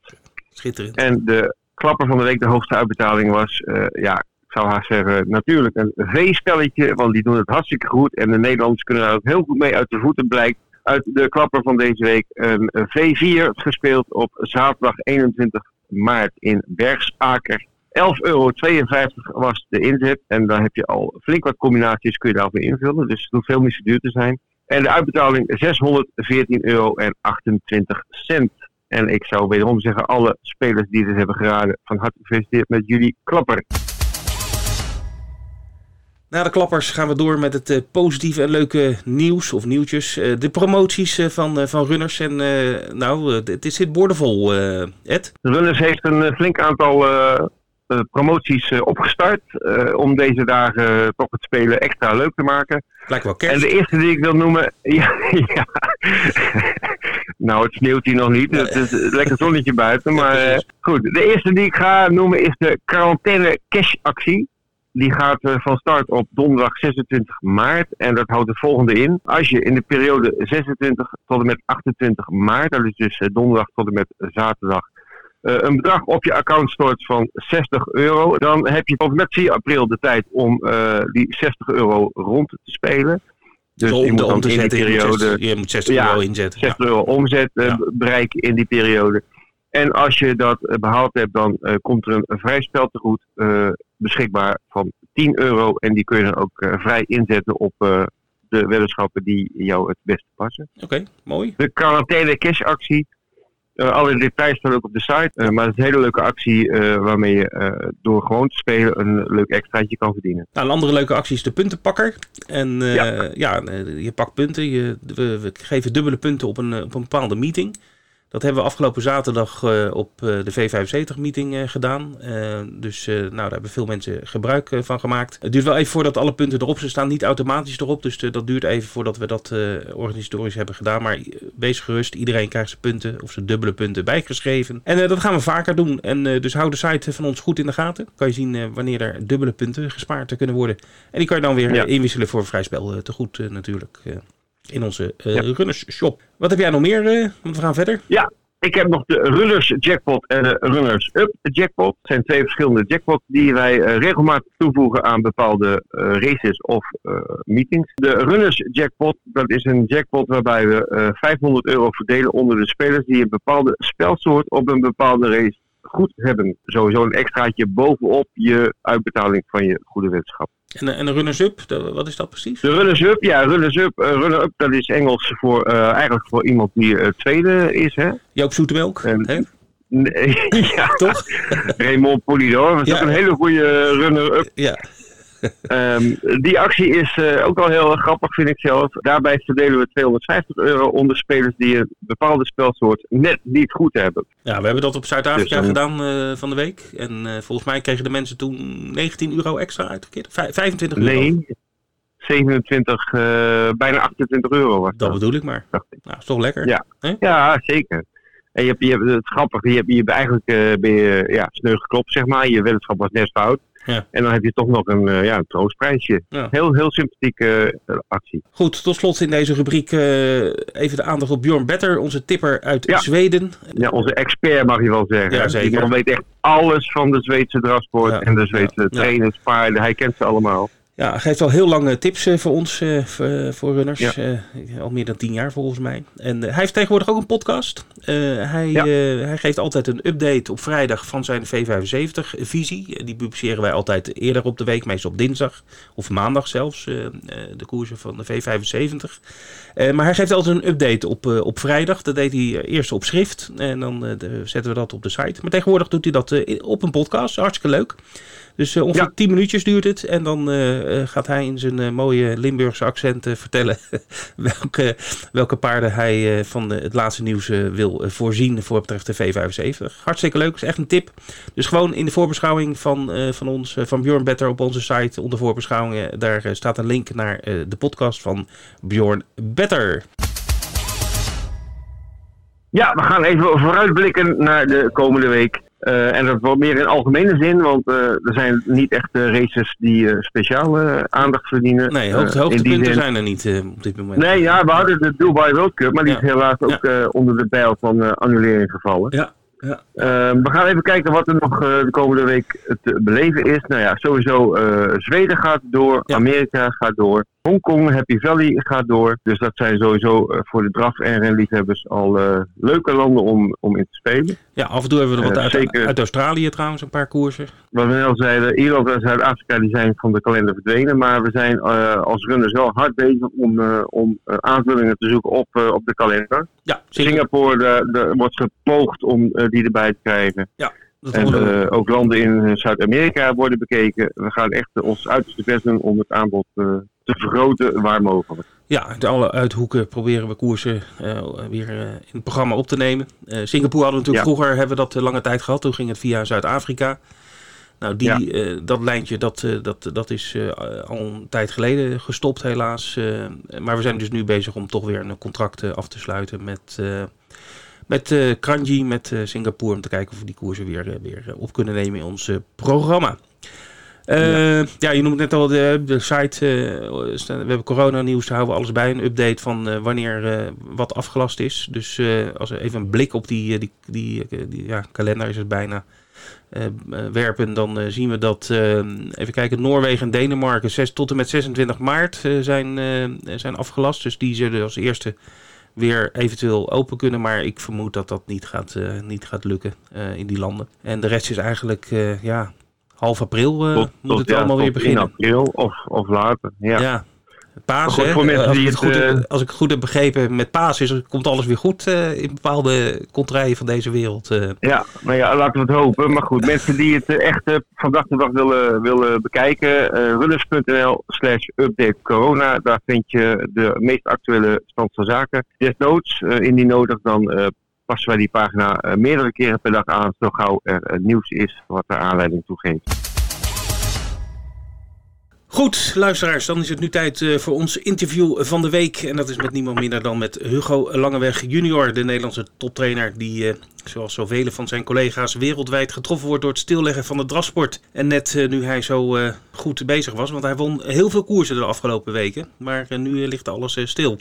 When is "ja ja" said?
54.83-55.67, 112.81-113.63, 206.69-207.59, 299.17-299.81, 396.59-397.05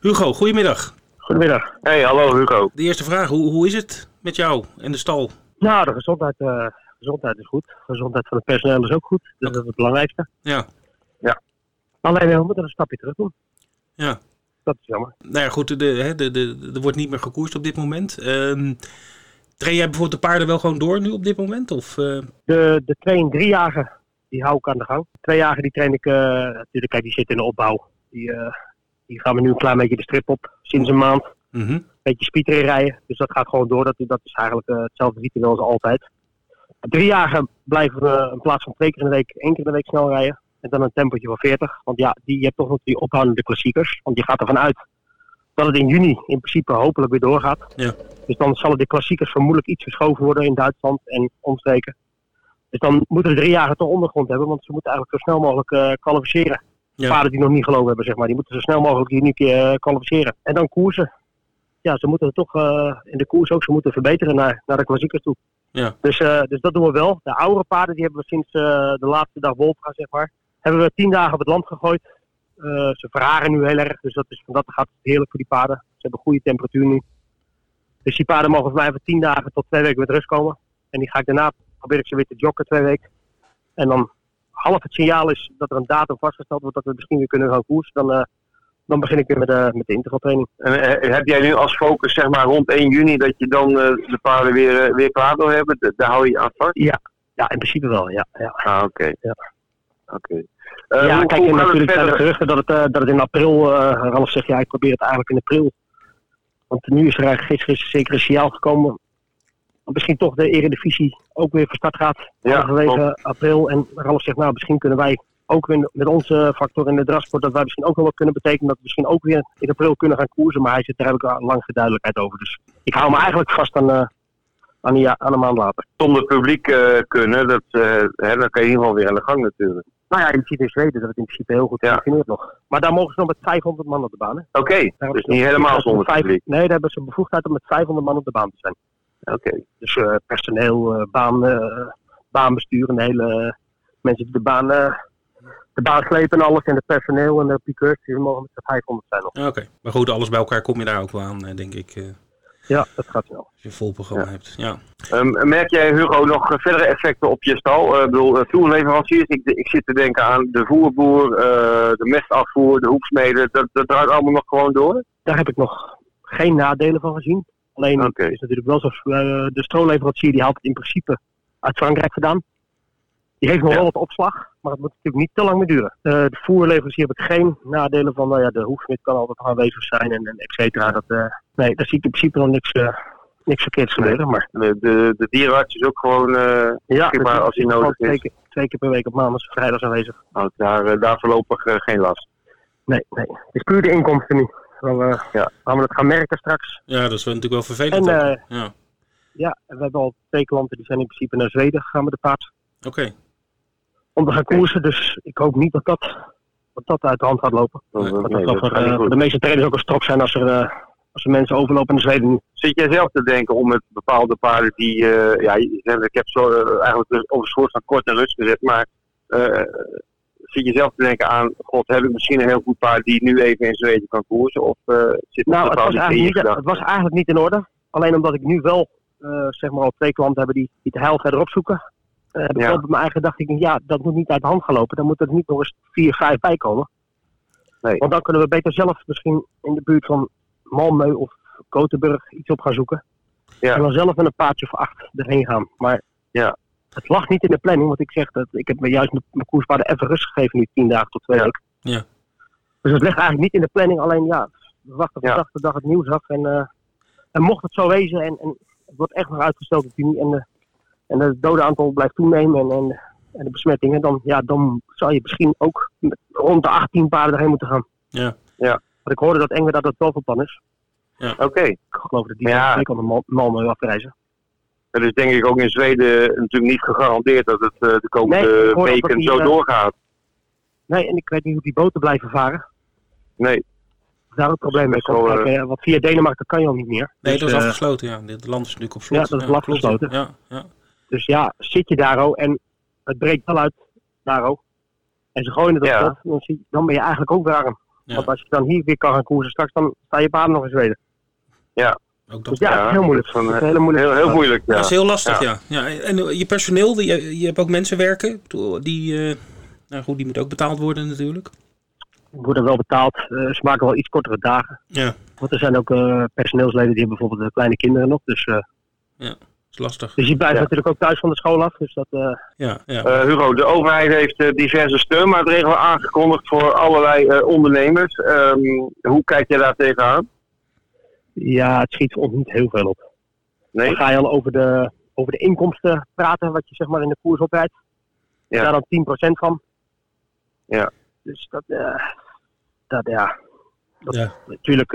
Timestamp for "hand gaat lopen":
207.26-207.82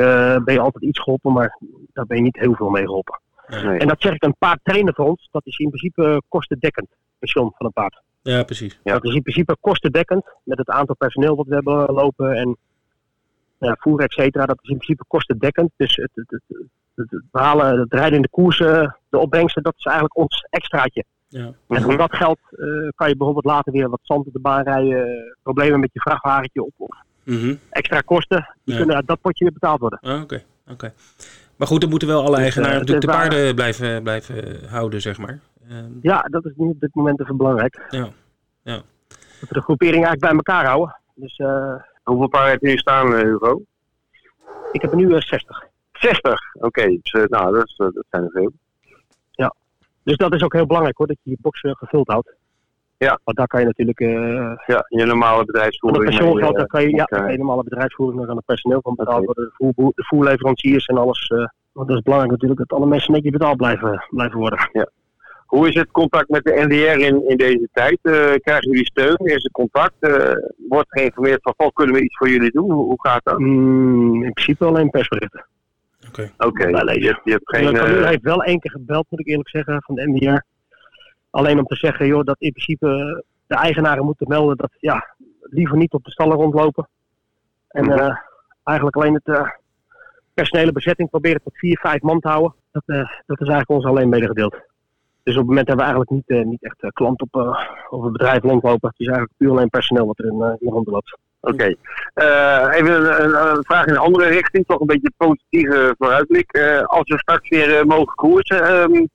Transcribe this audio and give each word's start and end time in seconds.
ben 0.45 0.53
je 0.53 0.59
altijd 0.59 0.83
iets 0.83 0.99
geholpen, 0.99 1.33
maar 1.33 1.57
daar 1.93 2.05
ben 2.05 2.17
je 2.17 2.23
niet 2.23 2.39
heel 2.39 2.55
veel 2.55 2.69
mee 2.69 2.85
geholpen. 2.85 3.19
Nee. 3.51 3.79
En 3.79 3.87
dat 3.87 4.01
zeg 4.01 4.13
ik, 4.13 4.23
een 4.23 4.35
paard 4.37 4.59
trainen 4.63 4.93
voor 4.95 5.05
ons, 5.09 5.27
dat 5.31 5.45
is 5.45 5.57
in 5.57 5.67
principe 5.69 6.21
kostendekkend, 6.27 6.87
pensioen 7.19 7.53
van 7.57 7.65
een 7.65 7.73
paard. 7.73 8.01
Ja, 8.21 8.43
precies. 8.43 8.79
Ja. 8.83 8.93
Dat 8.93 9.03
is 9.05 9.13
in 9.15 9.21
principe 9.21 9.57
kostendekkend, 9.61 10.25
met 10.43 10.57
het 10.57 10.69
aantal 10.69 10.95
personeel 10.95 11.35
wat 11.35 11.47
we 11.47 11.53
hebben 11.53 11.93
lopen 11.93 12.33
en 12.35 12.57
ja, 13.57 13.75
voer, 13.79 13.99
et 14.01 14.11
cetera. 14.11 14.45
Dat 14.45 14.59
is 14.61 14.69
in 14.69 14.75
principe 14.77 15.03
kostendekkend. 15.07 15.71
Dus 15.75 15.95
het, 15.95 16.09
het, 16.13 16.29
het, 16.29 16.41
het, 17.11 17.21
halen, 17.31 17.79
het 17.79 17.93
rijden 17.93 18.15
in 18.15 18.21
de 18.21 18.29
koersen, 18.29 18.97
de 19.09 19.17
opbrengsten, 19.17 19.63
dat 19.63 19.73
is 19.77 19.83
eigenlijk 19.85 20.17
ons 20.17 20.45
extraatje. 20.49 21.03
Ja. 21.27 21.51
En 21.67 21.81
voor 21.81 21.97
dat 21.97 22.15
geld 22.15 22.39
uh, 22.51 22.89
kan 22.95 23.07
je 23.09 23.15
bijvoorbeeld 23.17 23.45
later 23.45 23.71
weer 23.71 23.89
wat 23.89 23.99
zand 24.03 24.27
op 24.27 24.33
de 24.33 24.39
baan 24.39 24.63
rijden, 24.63 25.35
problemen 25.43 25.79
met 25.79 25.89
je 25.93 25.99
vrachtwagentje 25.99 26.63
op, 26.63 26.73
of 26.77 26.97
Mhm. 27.23 27.55
extra 27.69 27.99
kosten, 28.01 28.37
die 28.63 28.73
Ja. 28.73 28.77
kunnen 28.79 28.95
uit 28.95 29.07
dat 29.07 29.21
potje 29.21 29.43
weer 29.43 29.53
betaald 29.53 29.79
worden. 29.79 29.99
Ah, 29.99 30.21
Oké, 30.21 30.43
oké. 30.67 30.93
Maar 31.61 31.69
goed, 31.69 31.81
dan 31.81 31.89
moeten 31.89 32.07
wel 32.07 32.19
alle 32.21 32.29
Dus, 32.35 32.39
eigenaren 32.39 32.73
eh, 32.73 32.79
natuurlijk 32.79 33.05
de 33.05 33.11
waar- 33.11 33.27
paarden 33.29 33.55
blijven, 33.55 34.03
blijven 34.03 34.67
houden, 34.69 35.01
zeg 35.01 35.17
maar. 35.17 35.39
Ehm, 35.69 35.85
Ja, 36.01 36.21
dat 36.21 36.45
is 36.45 36.51
nu 36.55 36.67
op 36.67 36.79
dit 36.79 36.95
moment 36.95 37.21
even 37.21 37.37
belangrijk. 37.37 37.85
ja. 37.89 38.09
Dat 38.63 39.49
we 39.49 39.53
de 39.55 39.61
groepering 39.61 40.05
eigenlijk 40.05 40.21
bij 40.21 40.31
elkaar 40.31 40.65
houden. 40.65 40.95
Dus 41.15 41.37
eh, 41.37 41.73
Hoeveel 42.03 42.27
paarden 42.27 42.51
heb 42.51 42.61
je 42.61 42.67
nu 42.67 42.77
staan, 42.77 43.13
eh, 43.15 43.21
Hugo? 43.21 43.61
ik 44.71 44.81
heb 44.81 44.91
er 44.91 44.97
nu 44.97 45.15
eh, 45.15 45.21
60. 45.21 45.63
60. 45.91 46.39
Oké, 46.53 46.85
dus, 47.01 47.11
nou, 47.29 47.53
dat, 47.53 47.65
is, 47.67 47.75
dat 47.77 48.03
zijn 48.09 48.23
er 48.23 48.29
veel. 48.31 48.51
Dus 50.03 50.17
dat 50.17 50.33
is 50.33 50.43
ook 50.43 50.53
heel 50.53 50.65
belangrijk 50.65 50.97
hoor, 50.97 51.07
dat 51.07 51.17
je 51.23 51.29
je 51.29 51.37
box 51.41 51.59
gevuld 51.63 52.07
houdt. 52.07 52.33
Ja. 53.07 53.19
Want 53.23 53.37
daar 53.37 53.47
kan 53.47 53.59
je 53.59 53.65
natuurlijk, 53.65 53.99
eh 53.99 54.09
Ja, 54.65 54.85
je 54.87 55.05
normale 55.05 55.45
bedrijfsvoering. 55.45 56.03
het 56.03 56.11
pensioengeld, 56.15 56.49
mee, 56.49 56.57
daar 56.59 56.67
kan 56.67 56.81
je, 56.81 56.89
ja, 56.95 57.03
eh, 57.05 57.19
kan 57.19 57.31
je 57.31 57.37
normale 57.37 57.63
bedrijfsvoering, 57.63 58.17
daar 58.17 58.27
kan 58.27 58.35
het 58.37 58.45
personeel 58.45 58.81
van 58.81 58.95
betaald 58.95 59.25
worden, 59.25 59.51
de, 59.57 59.91
voerleveranciers 59.95 60.85
en 60.85 60.97
alles. 60.97 61.27
eh, 61.27 61.45
want 61.71 61.87
dat 61.87 61.97
is 61.97 62.03
belangrijk 62.03 62.31
natuurlijk, 62.33 62.67
dat 62.67 62.77
alle 62.79 62.87
mensen 62.87 63.13
netjes 63.13 63.31
betaald 63.31 63.57
blijven, 63.57 64.05
blijven 64.09 64.39
worden. 64.39 64.69
Hoe 65.45 65.67
is 65.67 65.75
het 65.75 65.91
contact 65.91 66.29
met 66.29 66.43
de 66.43 66.65
NDR 66.67 66.99
in, 67.05 67.29
in 67.29 67.37
deze 67.37 67.67
tijd? 67.73 67.99
Eh, 68.01 68.13
krijgen 68.41 68.69
jullie 68.69 68.85
steun? 68.85 69.15
Is 69.17 69.43
er 69.45 69.51
contact? 69.51 69.93
Eh, 69.99 70.31
wordt 70.69 70.89
geïnformeerd 70.89 71.41
van, 71.41 71.53
goh, 71.57 71.69
kunnen 71.73 71.95
we 71.95 72.01
iets 72.03 72.17
voor 72.17 72.29
jullie 72.29 72.51
doen? 72.51 72.71
Hoe, 72.71 72.83
hoe 72.83 72.99
gaat 73.01 73.21
dat? 73.23 73.39
Mm, 73.39 74.23
in 74.23 74.33
principe 74.33 74.65
alleen 74.65 74.89
persberichten. 74.89 75.45
Oké. 76.07 76.31
Oké, 76.37 76.67
je, 76.67 76.75
hebt- 77.07 77.21
je 77.23 77.31
hebt 77.31 77.49
geen... 77.49 77.75
eh, 77.75 78.05
heeft 78.05 78.21
wel 78.23 78.43
één 78.43 78.59
keer 78.59 78.71
gebeld, 78.71 79.05
moet 79.09 79.19
ik 79.19 79.27
eerlijk 79.27 79.49
zeggen, 79.49 79.81
van 79.85 79.95
de 79.95 80.07
NDR. 80.09 80.41
Alleen 81.31 81.57
om 81.59 81.65
te 81.65 81.75
zeggen, 81.75 82.05
joh, 82.07 82.23
dat 82.23 82.35
in 82.39 82.51
principe 82.51 83.23
de 83.47 83.55
eigenaren 83.55 84.05
moeten 84.05 84.27
melden 84.27 84.57
dat, 84.57 84.71
ja, 84.79 85.15
liever 85.41 85.77
niet 85.77 85.93
op 85.93 86.03
de 86.03 86.11
stallen 86.11 86.37
rondlopen. 86.37 86.87
En 87.67 87.85
Mhm. 87.85 87.97
eh, 87.99 88.15
eigenlijk 88.63 88.95
alleen 88.97 89.13
het 89.13 89.27
eh, 89.35 89.47
personele 90.33 90.71
bezetting 90.71 91.09
proberen 91.09 91.41
tot 91.43 91.57
vier, 91.57 91.79
vijf 91.79 92.01
man 92.01 92.19
te 92.19 92.27
houden. 92.27 92.53
Dat, 92.71 92.83
eh, 92.85 92.95
dat 93.25 93.41
is 93.41 93.47
eigenlijk 93.47 93.69
ons 93.69 93.85
alleen 93.85 94.09
medegedeeld. 94.09 94.55
Dus 95.23 95.33
op 95.33 95.39
het 95.39 95.47
moment 95.49 95.67
hebben 95.67 95.85
we 95.85 95.91
eigenlijk 95.91 96.09
niet, 96.11 96.39
eh, 96.39 96.45
niet 96.45 96.63
echt 96.63 96.81
eh, 96.83 96.89
klant 96.89 97.21
op, 97.21 97.35
eh, 97.35 97.59
op 97.89 98.03
het 98.03 98.11
bedrijf 98.11 98.41
rondlopen. 98.41 98.89
Het 98.89 98.99
is 98.99 99.07
eigenlijk 99.07 99.37
puur 99.37 99.49
alleen 99.51 99.69
personeel 99.69 100.05
wat 100.05 100.19
er 100.19 100.25
in, 100.25 100.41
eh, 100.41 100.53
in 100.59 100.71
rondloopt. 100.71 101.17
Oké. 101.41 101.75
Eh, 102.13 102.67
even 102.71 103.23
een, 103.23 103.47
een- 103.55 103.63
vraag 103.63 103.85
in 103.85 103.93
een 103.93 103.99
andere 103.99 104.25
richting, 104.27 104.65
toch 104.65 104.79
een 104.79 104.85
beetje 104.87 105.11
positieve 105.17 105.95
vooruitblik. 105.97 106.51
Eh, 106.51 106.83
als 106.83 107.09
we 107.09 107.17
straks 107.17 107.49
weer 107.49 107.77
eh, 107.79 107.83
mogen 107.85 108.15
koersen, 108.15 108.63
ehm, 108.63 109.05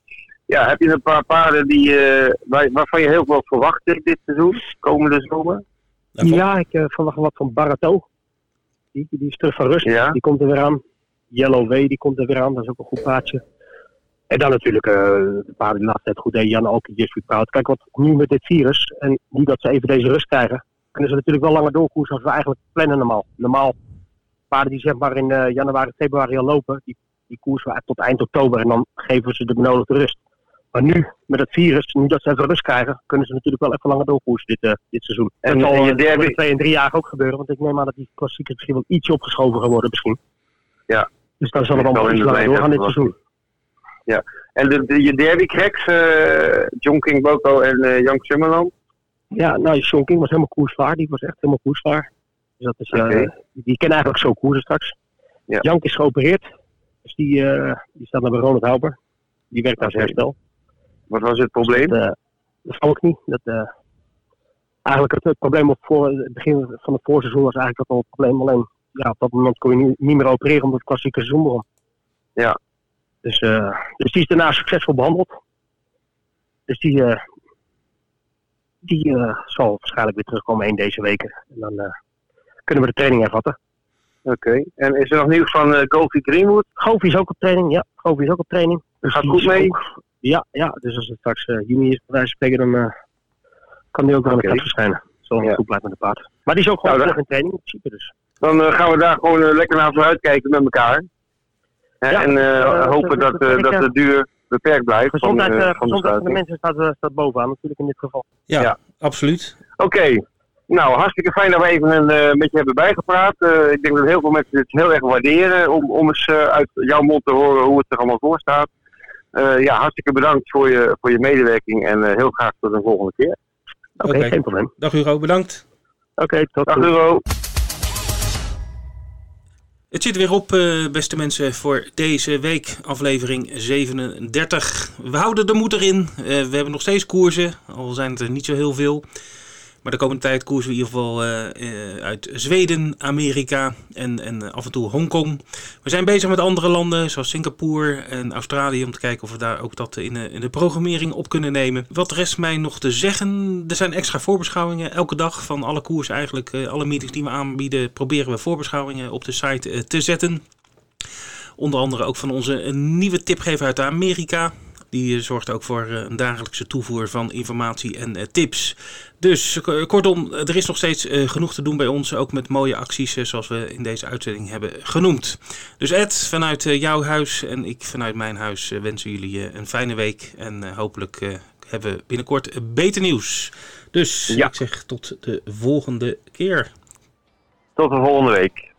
ja, 0.47 0.69
heb 0.69 0.81
je 0.81 0.93
een 0.93 1.03
paar 1.03 1.25
paarden 1.25 1.69
die, 1.69 1.99
eh, 1.99 2.35
waar, 2.45 2.73
waarvan 2.73 3.01
je 3.01 3.09
heel 3.09 3.25
veel 3.25 3.43
verwacht 3.45 3.81
dit 3.85 4.05
dit 4.05 4.19
seizoen, 4.25 4.61
komende 4.79 5.21
zomer? 5.21 5.63
Ja, 6.13 6.59
ik 6.59 6.73
eh, 6.73 6.85
verwacht 6.87 7.17
wat 7.17 7.35
van 7.35 7.53
Barato. 7.53 8.09
Die, 8.93 9.07
die 9.11 9.29
is 9.29 9.37
terug 9.37 9.55
van 9.55 9.67
rust. 9.67 9.85
Ja. 9.85 10.11
Die 10.11 10.21
komt 10.21 10.41
er 10.41 10.47
weer 10.47 10.61
aan. 10.61 10.83
Yellow 11.27 11.69
Way, 11.69 11.87
die 11.87 11.99
komt 11.99 12.19
er 12.19 12.27
weer 12.27 12.43
aan. 12.43 12.55
Dat 12.55 12.63
is 12.63 12.69
ook 12.69 12.79
een 12.79 12.85
goed 12.85 13.03
paardje. 13.03 13.45
En 14.27 14.39
dan 14.39 14.51
natuurlijk 14.51 14.87
eh, 14.87 14.95
de 14.95 15.55
paarden 15.57 15.79
die 15.79 15.87
laatst 15.87 16.05
tijd 16.05 16.19
goed 16.19 16.33
deden. 16.33 16.49
Jan 16.49 16.67
Alke, 16.67 16.93
Jeffrey 16.95 17.23
Proud. 17.27 17.51
Kijk, 17.51 17.67
wat 17.67 17.89
nu 17.93 18.15
met 18.15 18.29
dit 18.29 18.45
virus. 18.45 18.95
En 18.99 19.19
nu 19.29 19.45
dat 19.45 19.61
ze 19.61 19.71
even 19.71 19.89
deze 19.89 20.09
rust 20.09 20.27
krijgen. 20.27 20.65
Kunnen 20.91 21.11
ze 21.11 21.17
natuurlijk 21.17 21.45
wel 21.45 21.55
langer 21.55 21.73
doorkoersen 21.73 22.15
als 22.15 22.25
we 22.25 22.31
eigenlijk 22.31 22.61
plannen 22.73 22.99
normaal. 22.99 23.27
Normaal, 23.37 23.75
paarden 24.49 24.71
die 24.71 24.81
zeg 24.81 24.95
maar 24.95 25.17
in 25.17 25.31
eh, 25.31 25.55
januari, 25.55 25.91
februari 25.97 26.37
al 26.37 26.45
lopen. 26.45 26.83
Die, 26.85 26.97
die 27.27 27.39
koersen 27.41 27.73
we 27.73 27.83
tot 27.85 27.99
eind 27.99 28.21
oktober. 28.21 28.61
En 28.61 28.69
dan 28.69 28.87
geven 28.95 29.29
we 29.29 29.35
ze 29.35 29.45
de 29.45 29.55
benodigde 29.55 29.95
rust. 29.95 30.19
Maar 30.77 30.85
nu, 30.95 31.07
met 31.27 31.41
het 31.41 31.51
virus, 31.51 31.95
nu 31.95 32.07
dat 32.07 32.23
ze 32.23 32.31
even 32.31 32.47
rust 32.47 32.62
krijgen, 32.62 33.03
kunnen 33.07 33.27
ze 33.27 33.33
natuurlijk 33.33 33.62
wel 33.62 33.73
even 33.73 33.91
langer 33.91 34.05
doorkoersen 34.07 34.47
dit, 34.47 34.71
eh, 34.71 34.73
dit 34.91 35.05
seizoen. 35.05 35.31
En- 35.41 35.53
En 35.53 35.59
dat 35.59 35.69
zal 35.75 35.85
je 35.85 35.91
eh, 35.91 35.97
derby- 35.97 36.27
twee 36.35 36.51
en 36.51 36.57
drie 36.57 36.71
jaar 36.71 36.95
ook 36.95 37.07
gebeuren, 37.07 37.37
want 37.37 37.51
ik 37.51 37.59
neem 37.59 37.79
aan 37.79 37.85
dat 37.85 37.95
die 37.95 38.09
klassiekers 38.15 38.57
misschien 38.57 38.75
wel 38.75 38.85
ietsje 38.97 39.12
opgeschoven 39.12 39.61
gaan 39.61 39.71
worden 39.71 39.91
misschien. 39.91 40.19
Ja. 40.87 41.11
Dus 41.39 41.51
dan 41.51 41.65
zal 41.65 41.77
het 41.77 41.87
allemaal 41.87 42.09
in 42.09 42.15
iets 42.17 42.25
de 42.27 42.33
langer 42.33 42.45
doorgaan 42.47 42.71
dit 42.71 42.81
seizoen. 42.81 43.15
En 44.53 44.69
de, 44.69 44.85
de, 44.85 45.03
je 45.03 45.12
derby 45.12 45.47
cracks, 45.47 45.85
eh, 45.87 46.67
John 46.79 46.99
King 46.99 47.23
Boko 47.23 47.61
en 47.61 47.81
eh 47.83 48.01
Jan 48.03 48.19
Summerland. 48.21 48.73
Ja, 49.29 49.57
nou, 49.57 49.81
Sean 49.81 50.05
King 50.05 50.19
was 50.19 50.29
helemaal 50.29 50.49
koersvaar. 50.49 50.95
Die 50.95 51.07
was 51.11 51.21
echt 51.21 51.35
helemaal 51.37 51.61
koersvaar. 51.62 52.12
Dus 52.57 52.67
dat 52.67 52.75
is, 52.79 52.91
eh, 52.91 53.05
Oké. 53.05 53.43
die 53.53 53.77
kan 53.77 53.89
eigenlijk 53.89 54.19
zo 54.19 54.33
koersen 54.33 54.62
straks. 54.62 54.97
Ja. 55.47 55.59
Jank 55.61 55.85
is 55.85 55.95
geopereerd. 55.95 56.43
Dus 57.03 57.15
die, 57.15 57.51
eh, 57.51 57.77
die 57.93 58.07
staat 58.07 58.23
naar 58.23 58.31
bij 58.31 58.41
Ronald 58.41 58.65
Houber. 58.65 58.99
Die 59.49 59.62
werkt 59.62 59.81
aan 59.81 59.91
zijn 59.91 60.03
Oké. 60.03 60.12
herstel. 60.12 60.37
Wat 61.07 61.21
was 61.21 61.38
het 61.38 61.51
probleem? 61.51 61.88
Dat, 61.88 62.01
eh, 62.01 62.12
dat 62.62 62.77
vond 62.77 62.97
ik 62.97 63.03
niet. 63.03 63.19
Dat, 63.27 63.40
eh, 63.45 63.71
eigenlijk 64.83 65.25
het, 65.25 65.38
probleem 65.38 65.71
op 65.71 65.79
voor, 65.81 66.09
het 66.09 66.33
begin 66.33 66.66
van 66.81 66.92
het 66.92 67.03
voorseizoen 67.03 67.42
was 67.42 67.55
eigenlijk 67.55 67.88
dat 67.88 67.97
al 67.97 67.97
het 67.97 68.11
probleem. 68.11 68.40
Alleen 68.40 68.69
ja, 68.92 69.11
op 69.11 69.19
dat 69.19 69.31
moment 69.31 69.59
kon 69.59 69.79
je 69.79 69.85
niet, 69.85 69.99
niet 69.99 70.16
meer 70.16 70.27
opereren 70.27 70.62
omdat 70.62 70.79
het 70.79 70.88
klassieke 70.88 71.21
seizoen 71.21 71.42
begon. 71.42 71.64
Ja. 72.33 72.61
Dus, 73.21 73.40
uh, 73.40 73.79
dus 73.97 74.12
die 74.12 74.23
is 74.23 74.29
daarna 74.29 74.53
succesvol 74.53 74.95
behandeld. 74.95 75.42
Dus 76.64 76.79
die, 76.79 77.01
uh, 77.01 77.21
die 78.79 79.09
uh, 79.09 79.38
zal 79.47 79.69
waarschijnlijk 79.69 80.16
weer 80.16 80.25
terugkomen 80.25 80.66
in 80.66 80.75
deze 80.75 81.01
weken. 81.01 81.45
En 81.49 81.61
dan 81.61 81.95
kunnen 82.64 82.85
we 82.85 82.90
de 82.90 82.97
training 82.97 83.23
hervatten. 83.23 83.59
Oké. 84.23 84.64
En 84.75 84.95
is 84.95 85.11
er 85.11 85.16
nog 85.16 85.27
nieuws 85.27 85.51
van 85.51 85.73
Goofy 85.88 86.21
Greenwood? 86.23 86.66
Goofy 86.73 87.07
is 87.07 87.16
ook 87.16 87.31
op 87.31 87.37
training, 87.38 87.73
ja. 87.73 87.85
Goofy 87.97 88.23
is 88.23 88.31
ook 88.31 88.38
op 88.38 88.49
training. 88.49 88.83
Dus 89.01 89.12
gaat 89.12 89.27
goed 89.27 89.47
mee? 89.47 89.69
Ja, 90.19 90.47
ja, 90.51 90.69
dus 90.81 90.97
als 90.97 91.09
het 91.09 91.19
straks 91.19 91.47
uh, 91.47 91.69
juni 91.69 91.89
is, 91.89 92.01
bij 92.07 92.17
wijze 92.19 92.37
van 92.39 92.49
spreken, 92.49 92.59
dan 92.59 92.75
uh, 92.75 92.93
kan 93.91 94.07
die 94.07 94.17
ook 94.17 94.25
wel 94.25 94.33
aan 94.33 94.39
de 94.39 94.49
verschijnen. 94.49 95.03
Zo 95.21 95.43
ja. 95.43 95.55
goed 95.55 95.65
blijft 95.65 95.85
met 95.85 95.93
de 95.93 95.99
paard. 95.99 96.31
Maar 96.43 96.55
die 96.55 96.65
is 96.65 96.71
ook 96.71 96.81
gewoon 96.81 96.99
nou, 96.99 97.17
in 97.17 97.25
training, 97.25 97.53
in 97.53 97.61
principe 97.65 97.89
dus. 97.89 98.15
Dan 98.39 98.73
gaan 98.73 98.91
we 98.91 98.99
daar 98.99 99.15
gewoon 99.15 99.41
lekker 99.41 99.77
naar 99.77 99.93
vooruit 99.93 100.21
kijken 100.21 100.51
met 100.51 100.61
elkaar. 100.61 101.03
Ja, 101.99 102.23
en 102.23 102.89
hopen 102.89 103.19
dat, 103.19 103.41
dat 103.41 103.83
de 103.83 103.91
duur 103.93 104.29
beperkt 104.49 104.85
blijft. 104.85 105.11
Gezondheid 105.11 105.53
van, 105.53 105.75
gezondheid 105.75 106.03
van 106.03 106.03
de, 106.03 106.09
van 106.17 106.25
de 106.25 106.31
mensen 106.31 106.57
staat, 106.57 106.97
staat 106.97 107.15
bovenaan 107.15 107.49
natuurlijk 107.49 107.81
in 107.81 107.87
dit 107.87 107.99
geval. 107.99 108.25
Ja, 108.45 108.61
ja. 108.61 108.79
absoluut. 108.99 109.57
Oké, 109.77 110.19
nou, 110.67 110.95
hartstikke 110.95 111.33
fijn 111.33 111.51
dat 111.51 111.61
we 111.61 111.69
even 111.69 111.91
een 111.91 112.29
uh, 112.29 112.33
beetje 112.33 112.57
hebben 112.57 112.75
bijgepraat. 112.75 113.35
Uh, 113.39 113.73
ik 113.73 113.83
denk 113.83 113.97
dat 113.97 114.07
heel 114.07 114.21
veel 114.21 114.31
mensen 114.31 114.57
dit 114.57 114.65
heel 114.67 114.93
erg 114.93 115.01
waarderen 115.01 115.73
om, 115.73 115.91
om 115.91 116.09
eens 116.09 116.27
uh, 116.27 116.45
uit 116.45 116.69
jouw 116.73 117.01
mond 117.01 117.25
te 117.25 117.33
horen 117.33 117.65
hoe 117.65 117.79
het 117.79 117.87
er 117.89 117.97
allemaal 117.97 118.19
voor 118.19 118.39
staat. 118.39 118.69
Ja, 119.59 119.77
hartstikke 119.79 120.12
bedankt 120.12 120.51
voor 120.51 120.70
je, 120.70 120.96
voor 121.01 121.11
je 121.11 121.18
medewerking 121.18 121.87
en 121.87 122.16
heel 122.16 122.31
graag 122.31 122.53
tot 122.61 122.72
een 122.72 122.83
volgende 122.83 123.12
keer. 123.16 123.37
Oké, 123.96 124.07
okay, 124.07 124.16
okay. 124.16 124.31
geen 124.31 124.42
probleem. 124.42 124.72
Dag 124.77 124.92
Hugo, 124.92 125.18
bedankt. 125.18 125.66
Oké, 126.14 126.22
okay, 126.22 126.46
tot 126.53 126.66
Dag 126.66 126.75
Hugo. 126.75 127.20
Het 129.88 130.03
zit 130.03 130.16
weer 130.16 130.33
op, 130.33 130.49
beste 130.92 131.16
mensen, 131.16 131.55
voor 131.55 131.88
deze 131.94 132.38
week, 132.38 132.77
aflevering 132.85 133.51
37. 133.55 134.90
We 135.03 135.16
houden 135.16 135.46
de 135.46 135.55
moed 135.55 135.72
erin. 135.72 136.09
we 136.16 136.33
hebben 136.33 136.70
nog 136.70 136.81
steeds 136.81 137.07
koersen, 137.07 137.53
al 137.66 137.92
zijn 137.92 138.11
het 138.11 138.20
er 138.20 138.31
niet 138.31 138.44
zo 138.44 138.55
heel 138.55 138.72
veel. 138.72 139.05
Maar 139.87 139.94
de 139.94 140.01
komende 140.01 140.22
tijd 140.22 140.44
koersen 140.44 140.70
we 140.70 140.77
in 140.77 140.85
ieder 140.85 140.99
geval 140.99 141.25
uh, 141.25 141.96
uit 141.96 142.31
Zweden, 142.33 142.94
Amerika 142.99 143.75
en, 143.94 144.20
en 144.20 144.53
af 144.53 144.64
en 144.64 144.72
toe 144.72 144.90
Hongkong. 144.90 145.42
We 145.83 145.90
zijn 145.90 146.05
bezig 146.05 146.29
met 146.29 146.38
andere 146.38 146.68
landen 146.68 147.11
zoals 147.11 147.29
Singapore 147.29 147.94
en 147.94 148.33
Australië 148.33 148.85
om 148.85 148.90
te 148.90 148.99
kijken 148.99 149.22
of 149.22 149.31
we 149.31 149.38
daar 149.38 149.61
ook 149.61 149.77
dat 149.77 149.96
in 149.96 150.14
de, 150.14 150.31
in 150.31 150.40
de 150.40 150.49
programmering 150.49 151.12
op 151.12 151.29
kunnen 151.29 151.53
nemen. 151.53 151.87
Wat 151.92 152.12
rest 152.12 152.38
mij 152.38 152.57
nog 152.57 152.79
te 152.79 152.90
zeggen? 152.90 153.64
Er 153.68 153.77
zijn 153.77 153.92
extra 153.92 154.20
voorbeschouwingen. 154.20 154.92
Elke 154.92 155.14
dag 155.14 155.44
van 155.44 155.62
alle 155.62 155.81
koers 155.81 156.09
eigenlijk, 156.09 156.55
alle 156.55 156.85
meetings 156.85 157.12
die 157.12 157.25
we 157.25 157.31
aanbieden, 157.31 157.92
proberen 157.92 158.33
we 158.33 158.38
voorbeschouwingen 158.38 159.11
op 159.11 159.25
de 159.25 159.33
site 159.33 159.85
te 159.85 160.01
zetten. 160.01 160.42
Onder 161.57 161.81
andere 161.81 162.05
ook 162.05 162.16
van 162.16 162.31
onze 162.31 162.55
nieuwe 162.75 163.22
tipgever 163.22 163.66
uit 163.66 163.81
Amerika. 163.81 164.53
Die 164.97 165.21
zorgt 165.21 165.51
ook 165.51 165.63
voor 165.63 165.83
een 165.83 166.17
dagelijkse 166.17 166.67
toevoer 166.67 167.09
van 167.09 167.33
informatie 167.33 167.99
en 167.99 168.33
tips. 168.33 168.77
Dus 169.19 169.61
kortom, 169.87 170.33
er 170.33 170.57
is 170.57 170.67
nog 170.67 170.77
steeds 170.77 171.07
genoeg 171.11 171.55
te 171.55 171.63
doen 171.63 171.77
bij 171.77 171.87
ons. 171.87 172.15
Ook 172.15 172.33
met 172.33 172.49
mooie 172.49 172.77
acties 172.77 173.13
zoals 173.17 173.49
we 173.49 173.75
in 173.75 173.83
deze 173.83 174.07
uitzending 174.07 174.49
hebben 174.49 174.71
genoemd. 174.83 175.39
Dus 175.79 175.91
Ed, 175.91 176.15
vanuit 176.15 176.63
jouw 176.63 177.03
huis 177.03 177.43
en 177.43 177.65
ik 177.65 177.83
vanuit 177.83 178.15
mijn 178.15 178.37
huis 178.37 178.69
wensen 178.69 179.11
jullie 179.11 179.55
een 179.55 179.67
fijne 179.67 179.95
week. 179.95 180.33
En 180.37 180.75
hopelijk 180.75 181.41
hebben 181.67 181.97
we 181.97 182.05
binnenkort 182.07 182.75
beter 182.75 183.03
nieuws. 183.03 183.53
Dus 183.91 184.27
ja. 184.27 184.47
ik 184.47 184.55
zeg 184.55 184.85
tot 184.85 185.17
de 185.21 185.43
volgende 185.45 186.19
keer. 186.33 186.73
Tot 187.75 187.91
de 187.91 187.97
volgende 187.97 188.31
week. 188.31 188.75